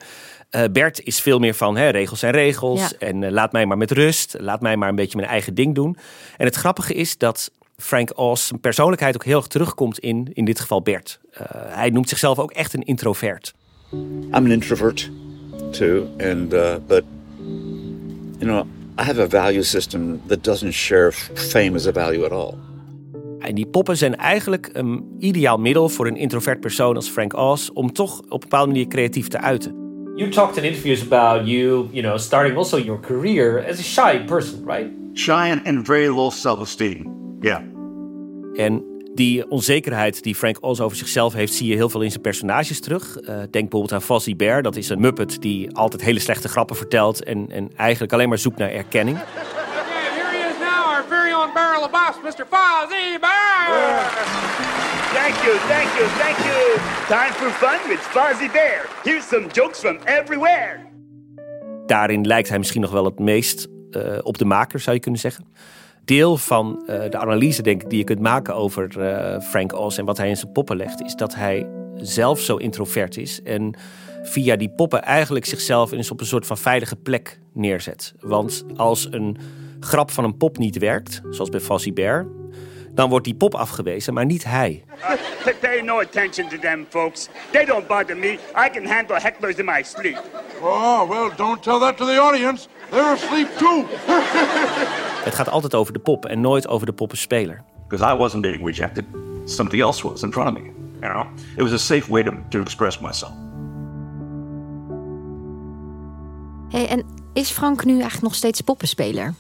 Eh, 0.51 0.63
Bert 0.73 1.05
is 1.05 1.21
veel 1.21 1.39
meer 1.39 1.55
van 1.55 1.77
hè, 1.77 1.89
regels 1.89 2.19
zijn 2.19 2.33
regels. 2.33 2.81
Ja. 2.81 2.91
En 2.99 3.33
laat 3.33 3.53
mij 3.53 3.67
maar 3.67 3.79
met 3.79 3.91
rust. 3.91 4.37
Laat 4.39 4.61
mij 4.61 4.77
maar 4.77 4.89
een 4.89 4.95
beetje 4.95 5.17
mijn 5.17 5.29
eigen 5.29 5.55
ding 5.55 5.75
doen. 5.75 5.97
En 6.37 6.45
het 6.45 6.55
grappige 6.55 6.95
is 6.95 7.19
dat 7.19 7.51
Frank 7.77 8.19
Oz 8.19 8.47
zijn 8.47 8.61
persoonlijkheid 8.61 9.15
ook 9.15 9.25
heel 9.25 9.37
erg 9.37 9.47
terugkomt 9.47 9.99
in, 9.99 10.31
in 10.33 10.45
dit 10.45 10.61
geval 10.61 10.83
Bert. 10.83 11.21
Uh, 11.33 11.39
hij 11.53 11.91
noemt 11.91 12.09
zichzelf 12.09 12.39
ook 12.39 12.53
echt 12.53 12.75
een 12.75 12.83
introvert. 12.83 13.55
I'm 13.93 14.35
an 14.35 14.51
introvert 14.51 15.11
too, 15.71 16.07
and 16.19 16.53
uh, 16.53 16.75
but 16.87 17.05
you 18.39 18.47
know, 18.47 18.67
I 18.99 19.03
have 19.03 19.23
a 19.23 19.29
value 19.29 19.63
system 19.63 20.21
that 20.27 20.45
doesn't 20.45 20.73
share 20.73 21.13
fame 21.35 21.75
as 21.75 21.87
a 21.87 21.93
value 21.93 22.25
at 22.25 22.33
all. 22.33 22.55
En 23.39 23.55
die 23.55 23.67
poppen 23.67 23.97
zijn 23.97 24.17
eigenlijk 24.17 24.71
een 24.73 25.17
ideaal 25.19 25.59
middel 25.59 25.89
voor 25.89 26.07
een 26.07 26.17
introvert 26.17 26.61
persoon 26.61 26.97
als 26.97 27.09
Frank 27.09 27.37
Oz 27.37 27.69
om 27.69 27.93
toch 27.93 28.19
op 28.19 28.33
een 28.33 28.39
bepaalde 28.39 28.67
manier 28.73 28.87
creatief 28.87 29.29
te 29.29 29.39
uiten. 29.39 29.83
You 30.17 30.31
talked 30.31 30.57
in 30.57 30.65
interviews 30.65 31.03
about 31.03 31.49
you, 31.49 31.89
you 31.91 32.03
know, 32.03 32.19
starting 32.19 32.57
also 32.57 32.79
your 32.79 33.01
career 33.01 33.67
as 33.69 33.79
a 33.79 33.83
shy 33.83 34.25
person, 34.25 34.65
right? 34.65 34.91
Shy 35.15 35.51
and, 35.51 35.67
and 35.67 35.87
very 35.87 36.09
low 36.09 36.31
self-esteem. 36.31 37.14
Yeah. 37.45 37.63
En 38.55 38.85
die 39.15 39.51
onzekerheid 39.51 40.23
die 40.23 40.35
Frank 40.35 40.63
Oz 40.63 40.81
over 40.81 40.97
zichzelf 40.97 41.33
heeft, 41.33 41.53
zie 41.53 41.69
je 41.69 41.75
heel 41.75 41.89
veel 41.89 42.01
in 42.01 42.11
zijn 42.11 42.23
personages 42.23 42.81
terug. 42.81 43.21
Uh, 43.21 43.27
denk 43.27 43.51
bijvoorbeeld 43.51 43.93
aan 43.93 44.03
Fozzie 44.03 44.37
Bear, 44.37 44.63
dat 44.63 44.77
is 44.77 44.89
een 44.89 45.01
muppet 45.01 45.43
die 45.43 45.77
altijd 45.77 46.03
hele 46.03 46.19
slechte 46.19 46.49
grappen 46.49 46.77
vertelt 46.77 47.25
en, 47.25 47.51
en 47.51 47.71
eigenlijk 47.77 48.13
alleen 48.13 48.29
maar 48.29 48.39
zoekt 48.39 48.59
naar 48.59 48.71
erkenning. 48.71 49.19
barrel 51.55 51.83
of 51.83 51.91
boss, 51.91 52.19
Mr. 52.23 52.47
Fozzie 52.51 53.19
Bear! 53.21 53.65
Thank 55.13 55.35
you, 55.45 55.59
thank 55.69 55.89
you, 55.97 56.07
thank 56.19 56.39
you. 56.49 56.79
Time 57.09 57.33
for 57.33 57.51
fun 57.51 57.89
with 57.89 58.01
Fozzie 58.01 58.51
Bear. 58.53 58.89
Here's 59.03 59.29
some 59.29 59.47
jokes 59.53 59.79
from 59.79 59.99
everywhere. 60.05 60.79
Daarin 61.87 62.27
lijkt 62.27 62.49
hij 62.49 62.59
misschien 62.59 62.81
nog 62.81 62.91
wel 62.91 63.05
het 63.05 63.19
meest 63.19 63.69
uh, 63.91 64.19
op 64.23 64.39
de 64.39 64.45
maker, 64.45 64.81
zou 64.81 64.97
je 64.97 65.03
kunnen 65.03 65.21
zeggen. 65.21 65.45
Deel 66.05 66.37
van 66.37 66.83
uh, 66.83 66.87
de 67.11 67.19
analyse, 67.19 67.63
denk 67.63 67.83
ik, 67.83 67.91
die 67.91 67.99
je 67.99 68.05
kunt 68.05 68.21
maken 68.21 68.55
over 68.55 68.89
uh, 68.99 69.41
Frank 69.41 69.73
Oz 69.73 69.99
en 69.99 70.05
wat 70.05 70.17
hij 70.17 70.29
in 70.29 70.37
zijn 70.37 70.53
poppen 70.53 70.77
legt, 70.77 71.03
is 71.03 71.15
dat 71.15 71.35
hij 71.35 71.67
zelf 71.97 72.41
zo 72.41 72.57
introvert 72.57 73.17
is 73.17 73.43
en 73.43 73.75
via 74.23 74.57
die 74.57 74.71
poppen 74.71 75.03
eigenlijk 75.03 75.45
zichzelf 75.45 75.93
eens 75.93 76.11
op 76.11 76.21
een 76.21 76.27
soort 76.27 76.47
van 76.47 76.59
veilige 76.59 76.97
plek 76.97 77.39
neerzet. 77.53 78.15
Want 78.21 78.65
als 78.77 79.09
een 79.11 79.39
grap 79.81 80.11
van 80.11 80.25
een 80.25 80.37
pop 80.37 80.59
niet 80.59 80.79
werkt, 80.79 81.21
zoals 81.31 81.51
bij 81.51 81.61
Fozzie 81.61 81.93
Bear, 81.93 82.27
dan 82.91 83.09
wordt 83.09 83.25
die 83.25 83.35
pop 83.35 83.55
afgewezen, 83.55 84.15
maar 84.15 84.27
niet 84.27 84.45
hij. 84.45 84.85
Uh, 85.47 85.53
pay 85.61 85.81
no 85.81 86.01
attention 86.01 86.49
to 86.49 86.59
them, 86.59 86.87
folks. 86.89 87.29
They 87.51 87.65
don't 87.65 87.87
bother 87.87 88.17
me. 88.17 88.39
I 88.67 88.71
can 88.73 88.87
handle 88.87 89.21
hecklers 89.21 89.57
in 89.57 89.65
my 89.65 89.83
sleep. 89.83 90.23
Oh, 90.63 91.09
well, 91.09 91.31
don't 91.37 91.63
tell 91.63 91.79
that 91.79 91.97
to 91.97 92.07
the 92.07 92.19
audience. 92.19 92.69
They're 92.91 93.13
asleep 93.13 93.49
too. 93.59 93.85
Het 95.25 95.35
gaat 95.35 95.49
altijd 95.49 95.75
over 95.75 95.93
de 95.93 95.99
pop 95.99 96.27
en 96.27 96.41
nooit 96.41 96.69
over 96.69 96.87
de 96.87 96.93
poppenspeler. 96.93 97.63
Because 97.89 98.15
I 98.15 98.17
wasn't 98.17 98.43
being 98.43 98.67
rejected. 98.67 99.05
Something 99.45 99.83
else 99.83 100.09
was 100.09 100.23
in 100.23 100.33
front 100.33 100.57
of 100.57 100.63
me. 100.63 100.71
You 101.01 101.13
know, 101.13 101.27
it 101.57 101.63
was 101.63 101.73
a 101.73 101.77
safe 101.77 102.11
way 102.11 102.23
to, 102.23 102.33
to 102.49 102.61
express 102.61 102.99
myself. 102.99 103.33
Hey, 106.69 106.89
en 106.89 107.05
is 107.33 107.51
Frank 107.51 107.85
nu 107.85 107.93
eigenlijk 107.93 108.23
nog 108.23 108.35
steeds 108.35 108.61
poppenspeler? 108.61 109.35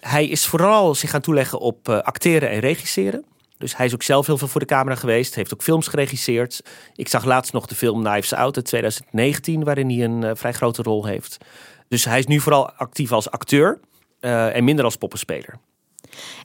Hij 0.00 0.26
is 0.26 0.46
vooral 0.46 0.94
zich 0.94 1.10
gaan 1.10 1.20
toeleggen 1.20 1.58
op 1.58 1.88
uh, 1.88 1.98
acteren 1.98 2.50
en 2.50 2.58
regisseren. 2.58 3.24
Dus 3.58 3.76
hij 3.76 3.86
is 3.86 3.94
ook 3.94 4.02
zelf 4.02 4.26
heel 4.26 4.38
veel 4.38 4.48
voor 4.48 4.60
de 4.60 4.66
camera 4.66 4.94
geweest. 4.94 5.34
Heeft 5.34 5.54
ook 5.54 5.62
films 5.62 5.88
geregisseerd. 5.88 6.62
Ik 6.94 7.08
zag 7.08 7.24
laatst 7.24 7.52
nog 7.52 7.66
de 7.66 7.74
film 7.74 8.04
Knives 8.04 8.32
Out 8.32 8.56
uit 8.56 8.64
2019, 8.64 9.64
waarin 9.64 9.90
hij 9.90 10.04
een 10.04 10.22
uh, 10.22 10.30
vrij 10.34 10.52
grote 10.52 10.82
rol 10.82 11.06
heeft. 11.06 11.36
Dus 11.88 12.04
hij 12.04 12.18
is 12.18 12.26
nu 12.26 12.40
vooral 12.40 12.70
actief 12.70 13.12
als 13.12 13.30
acteur 13.30 13.80
en 14.26 14.64
minder 14.64 14.84
als 14.84 14.96
poppenspeler. 14.96 15.58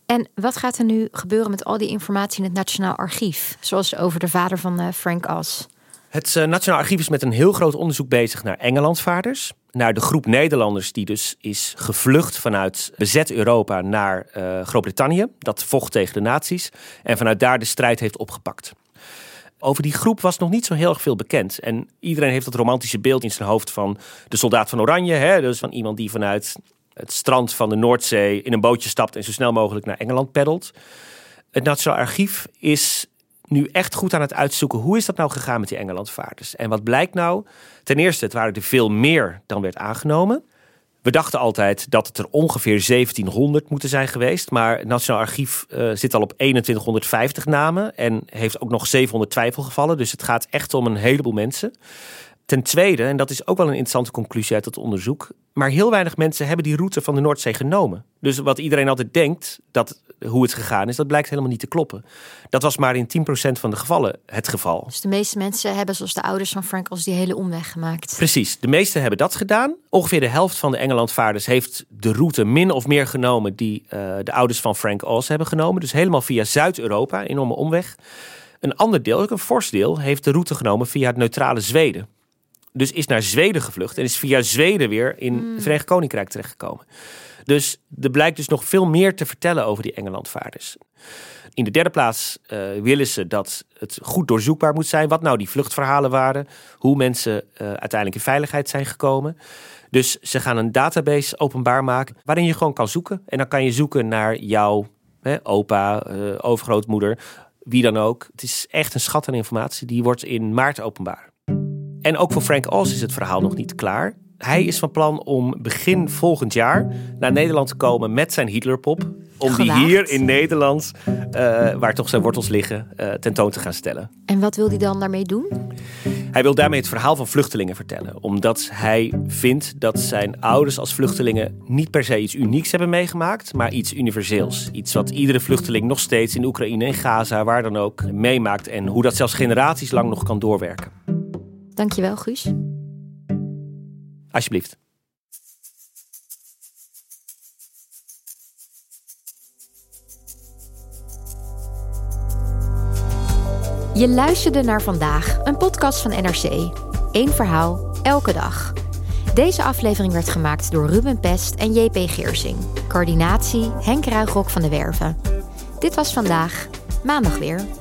En 0.06 0.30
wat 0.36 0.58
gaat 0.58 0.78
er 0.78 0.86
nu 0.86 1.08
gebeuren 1.12 1.52
met 1.52 1.64
al 1.64 1.78
die 1.78 1.90
informatie 1.90 2.38
in 2.38 2.44
het 2.44 2.54
Nationaal 2.54 2.96
Archief? 2.96 3.58
Zoals 3.60 3.96
over 3.96 4.20
de 4.20 4.28
vader 4.28 4.58
van 4.58 4.94
Frank 4.94 5.26
As. 5.26 5.68
Het 6.10 6.36
Nationaal 6.48 6.80
Archief 6.80 7.00
is 7.00 7.10
met 7.10 7.22
een 7.22 7.32
heel 7.32 7.52
groot 7.52 7.76
onderzoek 7.76 8.10
bezig 8.10 8.44
naar 8.44 8.58
Engelandvaarders 8.58 9.54
naar 9.72 9.94
de 9.94 10.02
groep 10.02 10.26
Nederlanders 10.26 10.92
die 10.92 11.06
dus 11.06 11.36
is 11.40 11.74
gevlucht 11.78 12.38
vanuit 12.38 12.92
bezet 12.98 13.32
Europa 13.32 13.82
naar 13.82 14.28
uh, 14.38 14.62
Groot-Brittannië. 14.62 15.26
Dat 15.40 15.64
vocht 15.64 15.92
tegen 15.92 16.14
de 16.14 16.20
nazi's 16.20 16.70
en 17.04 17.18
vanuit 17.18 17.40
daar 17.40 17.60
de 17.60 17.66
strijd 17.66 18.00
heeft 18.00 18.18
opgepakt. 18.18 18.74
Over 19.60 19.84
die 19.84 19.94
groep 19.94 20.22
was 20.22 20.38
nog 20.38 20.50
niet 20.50 20.66
zo 20.66 20.74
heel 20.74 20.90
erg 20.90 21.02
veel 21.02 21.16
bekend. 21.16 21.60
En 21.60 21.90
iedereen 22.00 22.32
heeft 22.32 22.46
dat 22.46 22.56
romantische 22.56 23.00
beeld 23.00 23.24
in 23.24 23.32
zijn 23.32 23.50
hoofd 23.50 23.72
van 23.72 23.98
de 24.28 24.38
soldaat 24.38 24.70
van 24.70 24.82
Oranje. 24.82 25.14
Hè? 25.14 25.42
Dus 25.42 25.60
van 25.60 25.72
iemand 25.72 25.98
die 25.98 26.12
vanuit 26.12 26.56
het 26.94 27.12
strand 27.12 27.54
van 27.54 27.70
de 27.70 27.76
Noordzee 27.76 28.42
in 28.42 28.54
een 28.54 28.62
bootje 28.62 28.90
stapt 28.90 29.16
en 29.16 29.24
zo 29.24 29.32
snel 29.32 29.52
mogelijk 29.52 29.86
naar 29.86 29.98
Engeland 29.98 30.32
peddelt. 30.32 30.72
Het 31.52 31.64
Nationaal 31.64 32.00
Archief 32.00 32.48
is 32.60 33.06
nu 33.46 33.70
echt 33.72 33.96
goed 33.96 34.14
aan 34.14 34.22
het 34.22 34.34
uitzoeken 34.34 34.80
hoe 34.80 34.98
is 34.98 35.06
dat 35.06 35.18
nou 35.18 35.30
gegaan 35.30 35.60
met 35.60 35.70
die 35.70 35.78
Engelandvaarders. 35.78 36.56
En 36.56 36.70
wat 36.70 36.84
blijkt 36.84 37.14
nou? 37.14 37.46
Ten 37.84 37.96
eerste, 37.96 38.26
het 38.26 38.34
waren 38.34 38.54
er 38.54 38.62
veel 38.62 38.90
meer 38.90 39.42
dan 39.46 39.62
werd 39.62 39.78
aangenomen. 39.78 40.44
We 41.02 41.12
dachten 41.12 41.40
altijd 41.40 41.92
dat 41.92 42.08
het 42.08 42.18
er 42.18 42.28
ongeveer 42.30 42.84
1700 42.88 43.70
moeten 43.70 43.90
zijn 43.90 44.08
geweest. 44.08 44.52
Maar 44.52 44.78
het 44.78 44.88
Nationaal 44.88 45.22
Archief 45.22 45.66
uh, 45.70 45.92
zit 45.94 46.14
al 46.14 46.22
op 46.22 46.34
2150 46.38 47.46
namen 47.46 47.96
en 47.96 48.22
heeft 48.26 48.62
ook 48.62 48.70
nog 48.70 48.88
700 48.88 49.32
twijfelgevallen. 49.32 49.98
Dus 49.98 50.12
het 50.12 50.24
gaat 50.24 50.48
echt 50.50 50.74
om 50.74 50.86
een 50.86 50.96
heleboel 50.96 51.32
mensen. 51.32 51.74
Ten 52.52 52.64
tweede, 52.64 53.04
en 53.04 53.18
dat 53.18 53.30
is 53.30 53.48
ook 53.48 53.58
wel 53.58 53.66
een 53.66 53.72
interessante 53.72 54.12
conclusie 54.12 54.56
uit 54.56 54.66
het 54.66 54.78
onderzoek, 54.78 55.32
maar 55.54 55.70
heel 55.70 55.90
weinig 55.90 56.18
mensen 56.18 56.48
hebben 56.48 56.64
die 56.64 56.76
route 56.76 57.02
van 57.02 57.16
de 57.16 57.22
Noordzee 57.22 57.54
genomen. 57.54 58.06
Dus 58.20 58.38
wat 58.38 58.60
iedereen 58.60 58.88
altijd 58.88 59.14
denkt, 59.14 59.60
dat 59.72 60.02
hoe 60.26 60.42
het 60.42 60.54
gegaan 60.54 60.90
is, 60.90 60.96
dat 60.96 61.08
blijkt 61.08 61.30
helemaal 61.30 61.50
niet 61.50 61.60
te 61.60 61.68
kloppen. 61.68 62.06
Dat 62.50 62.62
was 62.62 62.78
maar 62.78 62.96
in 62.96 63.08
10% 63.08 63.52
van 63.52 63.70
de 63.70 63.76
gevallen 63.76 64.20
het 64.26 64.48
geval. 64.48 64.84
Dus 64.86 65.02
de 65.02 65.08
meeste 65.08 65.38
mensen 65.38 65.76
hebben, 65.76 65.96
zoals 65.96 66.14
de 66.14 66.22
ouders 66.22 66.52
van 66.52 66.64
Frank 66.64 66.88
als 66.88 67.04
die 67.04 67.14
hele 67.14 67.36
omweg 67.36 67.72
gemaakt. 67.72 68.16
Precies, 68.18 68.60
de 68.60 68.68
meesten 68.68 69.02
hebben 69.02 69.18
dat 69.20 69.36
gedaan. 69.36 69.76
Ongeveer 69.90 70.20
de 70.20 70.28
helft 70.28 70.58
van 70.58 70.72
de 70.72 70.78
Engelandvaarders 70.78 71.46
heeft 71.46 71.86
de 71.90 72.14
route 72.14 72.44
min 72.44 72.72
of 72.72 72.88
meer 72.88 73.08
genomen 73.08 73.56
die 73.56 73.84
uh, 73.84 74.16
de 74.24 74.34
ouders 74.34 74.60
van 74.62 74.76
Frank 74.76 75.06
Oz 75.06 75.28
hebben 75.28 75.48
genomen. 75.48 75.82
Dus 75.82 75.92
helemaal 75.92 76.22
via 76.22 76.44
Zuid-Europa, 76.44 77.24
enorme 77.24 77.54
omweg. 77.54 77.96
Een 78.60 78.76
ander 78.76 79.04
deel, 79.04 79.22
ook 79.22 79.32
een 79.32 79.38
fors 79.38 79.70
deel, 79.70 80.00
heeft 80.00 80.24
de 80.24 80.32
route 80.32 80.56
genomen 80.56 80.88
via 80.88 81.08
het 81.08 81.18
neutrale 81.18 81.60
Zweden. 81.60 82.20
Dus 82.74 82.92
is 82.92 83.08
naar 83.08 83.22
Zweden 83.22 83.62
gevlucht 83.62 83.98
en 83.98 84.04
is 84.04 84.18
via 84.18 84.42
Zweden 84.42 84.90
weer 84.90 85.20
in 85.20 85.38
Hmm. 85.38 85.54
het 85.54 85.62
Verenigd 85.62 85.86
Koninkrijk 85.86 86.30
terechtgekomen. 86.30 86.86
Dus 87.44 87.82
er 88.02 88.10
blijkt 88.10 88.38
dus 88.38 88.48
nog 88.48 88.66
veel 88.66 88.86
meer 88.86 89.16
te 89.16 89.26
vertellen 89.26 89.66
over 89.66 89.84
die 89.84 89.94
Engelandvaarders. 89.94 90.78
In 91.54 91.64
de 91.64 91.72
derde 91.72 91.90
plaats 91.90 92.38
uh, 92.48 92.82
willen 92.82 93.08
ze 93.08 93.28
dat 93.28 93.66
het 93.78 94.00
goed 94.02 94.28
doorzoekbaar 94.28 94.74
moet 94.74 94.88
zijn. 94.88 95.08
Wat 95.08 95.22
nou 95.22 95.38
die 95.38 95.50
vluchtverhalen 95.50 96.10
waren. 96.10 96.48
Hoe 96.78 96.96
mensen 96.96 97.34
uh, 97.34 97.68
uiteindelijk 97.68 98.16
in 98.16 98.22
veiligheid 98.22 98.70
zijn 98.70 98.86
gekomen. 98.86 99.38
Dus 99.90 100.20
ze 100.20 100.40
gaan 100.40 100.58
een 100.58 100.72
database 100.72 101.40
openbaar 101.40 101.84
maken. 101.84 102.16
Waarin 102.24 102.46
je 102.46 102.54
gewoon 102.54 102.74
kan 102.74 102.88
zoeken. 102.88 103.22
En 103.26 103.38
dan 103.38 103.48
kan 103.48 103.64
je 103.64 103.72
zoeken 103.72 104.08
naar 104.08 104.36
jouw 104.36 104.88
hè, 105.22 105.38
opa, 105.44 106.08
uh, 106.08 106.36
overgrootmoeder. 106.38 107.18
Wie 107.60 107.82
dan 107.82 107.98
ook. 107.98 108.28
Het 108.32 108.44
is 108.44 108.68
echt 108.70 108.94
een 108.94 109.00
schat 109.00 109.28
aan 109.28 109.34
informatie. 109.34 109.88
Die 109.88 110.04
wordt 110.04 110.24
in 110.24 110.54
maart 110.54 110.82
openbaar. 110.82 111.31
En 112.02 112.18
ook 112.18 112.32
voor 112.32 112.42
Frank 112.42 112.74
Oz 112.74 112.92
is 112.92 113.02
het 113.02 113.14
verhaal 113.14 113.42
nog 113.42 113.56
niet 113.56 113.76
klaar. 113.76 114.14
Hij 114.38 114.64
is 114.64 114.80
van 114.80 114.92
plan 114.92 115.24
om 115.24 115.56
begin 115.62 116.10
volgend 116.10 116.54
jaar 116.54 116.88
naar 117.20 117.32
Nederland 117.32 117.68
te 117.68 117.76
komen 117.76 118.14
met 118.14 118.34
zijn 118.34 118.48
Hitlerpop. 118.48 119.10
Om 119.38 119.56
die 119.56 119.74
hier 119.74 120.10
in 120.10 120.26
Nederland, 120.26 120.92
uh, 121.08 121.74
waar 121.74 121.94
toch 121.94 122.10
zijn 122.10 122.22
wortels 122.22 122.48
liggen, 122.48 122.88
uh, 122.98 123.12
tentoon 123.12 123.52
te 123.52 123.60
gaan 123.60 123.74
stellen. 123.74 124.12
En 124.26 124.40
wat 124.40 124.56
wil 124.56 124.70
hij 124.70 124.78
dan 124.78 125.00
daarmee 125.00 125.24
doen? 125.24 125.46
Hij 126.32 126.44
wil 126.44 126.56
daarmee 126.56 126.80
het 126.80 126.90
verhaal 126.90 127.16
van 127.16 127.28
vluchtelingen 127.28 127.76
vertellen. 127.76 128.24
Omdat 128.24 128.70
hij 128.72 129.14
vindt 129.28 129.80
dat 129.80 130.00
zijn 130.00 130.42
ouders 130.42 130.80
als 130.80 130.94
vluchtelingen 130.94 131.62
niet 131.66 131.92
per 131.92 132.04
se 132.04 132.20
iets 132.20 132.36
unieks 132.36 132.72
hebben 132.72 132.90
meegemaakt, 132.90 133.54
maar 133.54 133.72
iets 133.72 133.94
universeels. 133.94 134.70
Iets 134.72 134.94
wat 134.94 135.10
iedere 135.10 135.40
vluchteling 135.40 135.86
nog 135.86 136.00
steeds 136.00 136.36
in 136.36 136.46
Oekraïne 136.46 136.86
en 136.86 136.94
Gaza, 136.94 137.44
waar 137.44 137.64
dan 137.64 137.78
ook, 137.78 138.12
meemaakt. 138.12 138.68
En 138.68 138.88
hoe 138.88 139.02
dat 139.02 139.16
zelfs 139.16 139.34
generaties 139.34 139.92
lang 139.92 140.10
nog 140.10 140.24
kan 140.24 140.40
doorwerken. 140.40 141.21
Dankjewel, 141.82 142.16
Guus. 142.16 142.52
Alsjeblieft. 144.32 144.78
Je 153.94 154.08
luisterde 154.08 154.62
naar 154.62 154.82
vandaag, 154.82 155.40
een 155.44 155.58
podcast 155.58 156.02
van 156.02 156.12
NRC. 156.12 156.72
Eén 157.12 157.30
verhaal, 157.30 157.98
elke 158.04 158.34
dag. 158.34 158.74
Deze 159.34 159.64
aflevering 159.64 160.14
werd 160.14 160.30
gemaakt 160.30 160.72
door 160.72 160.90
Ruben 160.90 161.20
Pest 161.20 161.56
en 161.56 161.74
JP 161.74 161.96
Geersing. 161.96 162.58
Coördinatie 162.88 163.72
Henk 163.72 164.06
Ruigrok 164.06 164.50
van 164.50 164.62
de 164.62 164.70
Werven. 164.70 165.18
Dit 165.80 165.96
was 165.96 166.14
vandaag, 166.14 166.68
maandag 167.04 167.38
weer. 167.38 167.81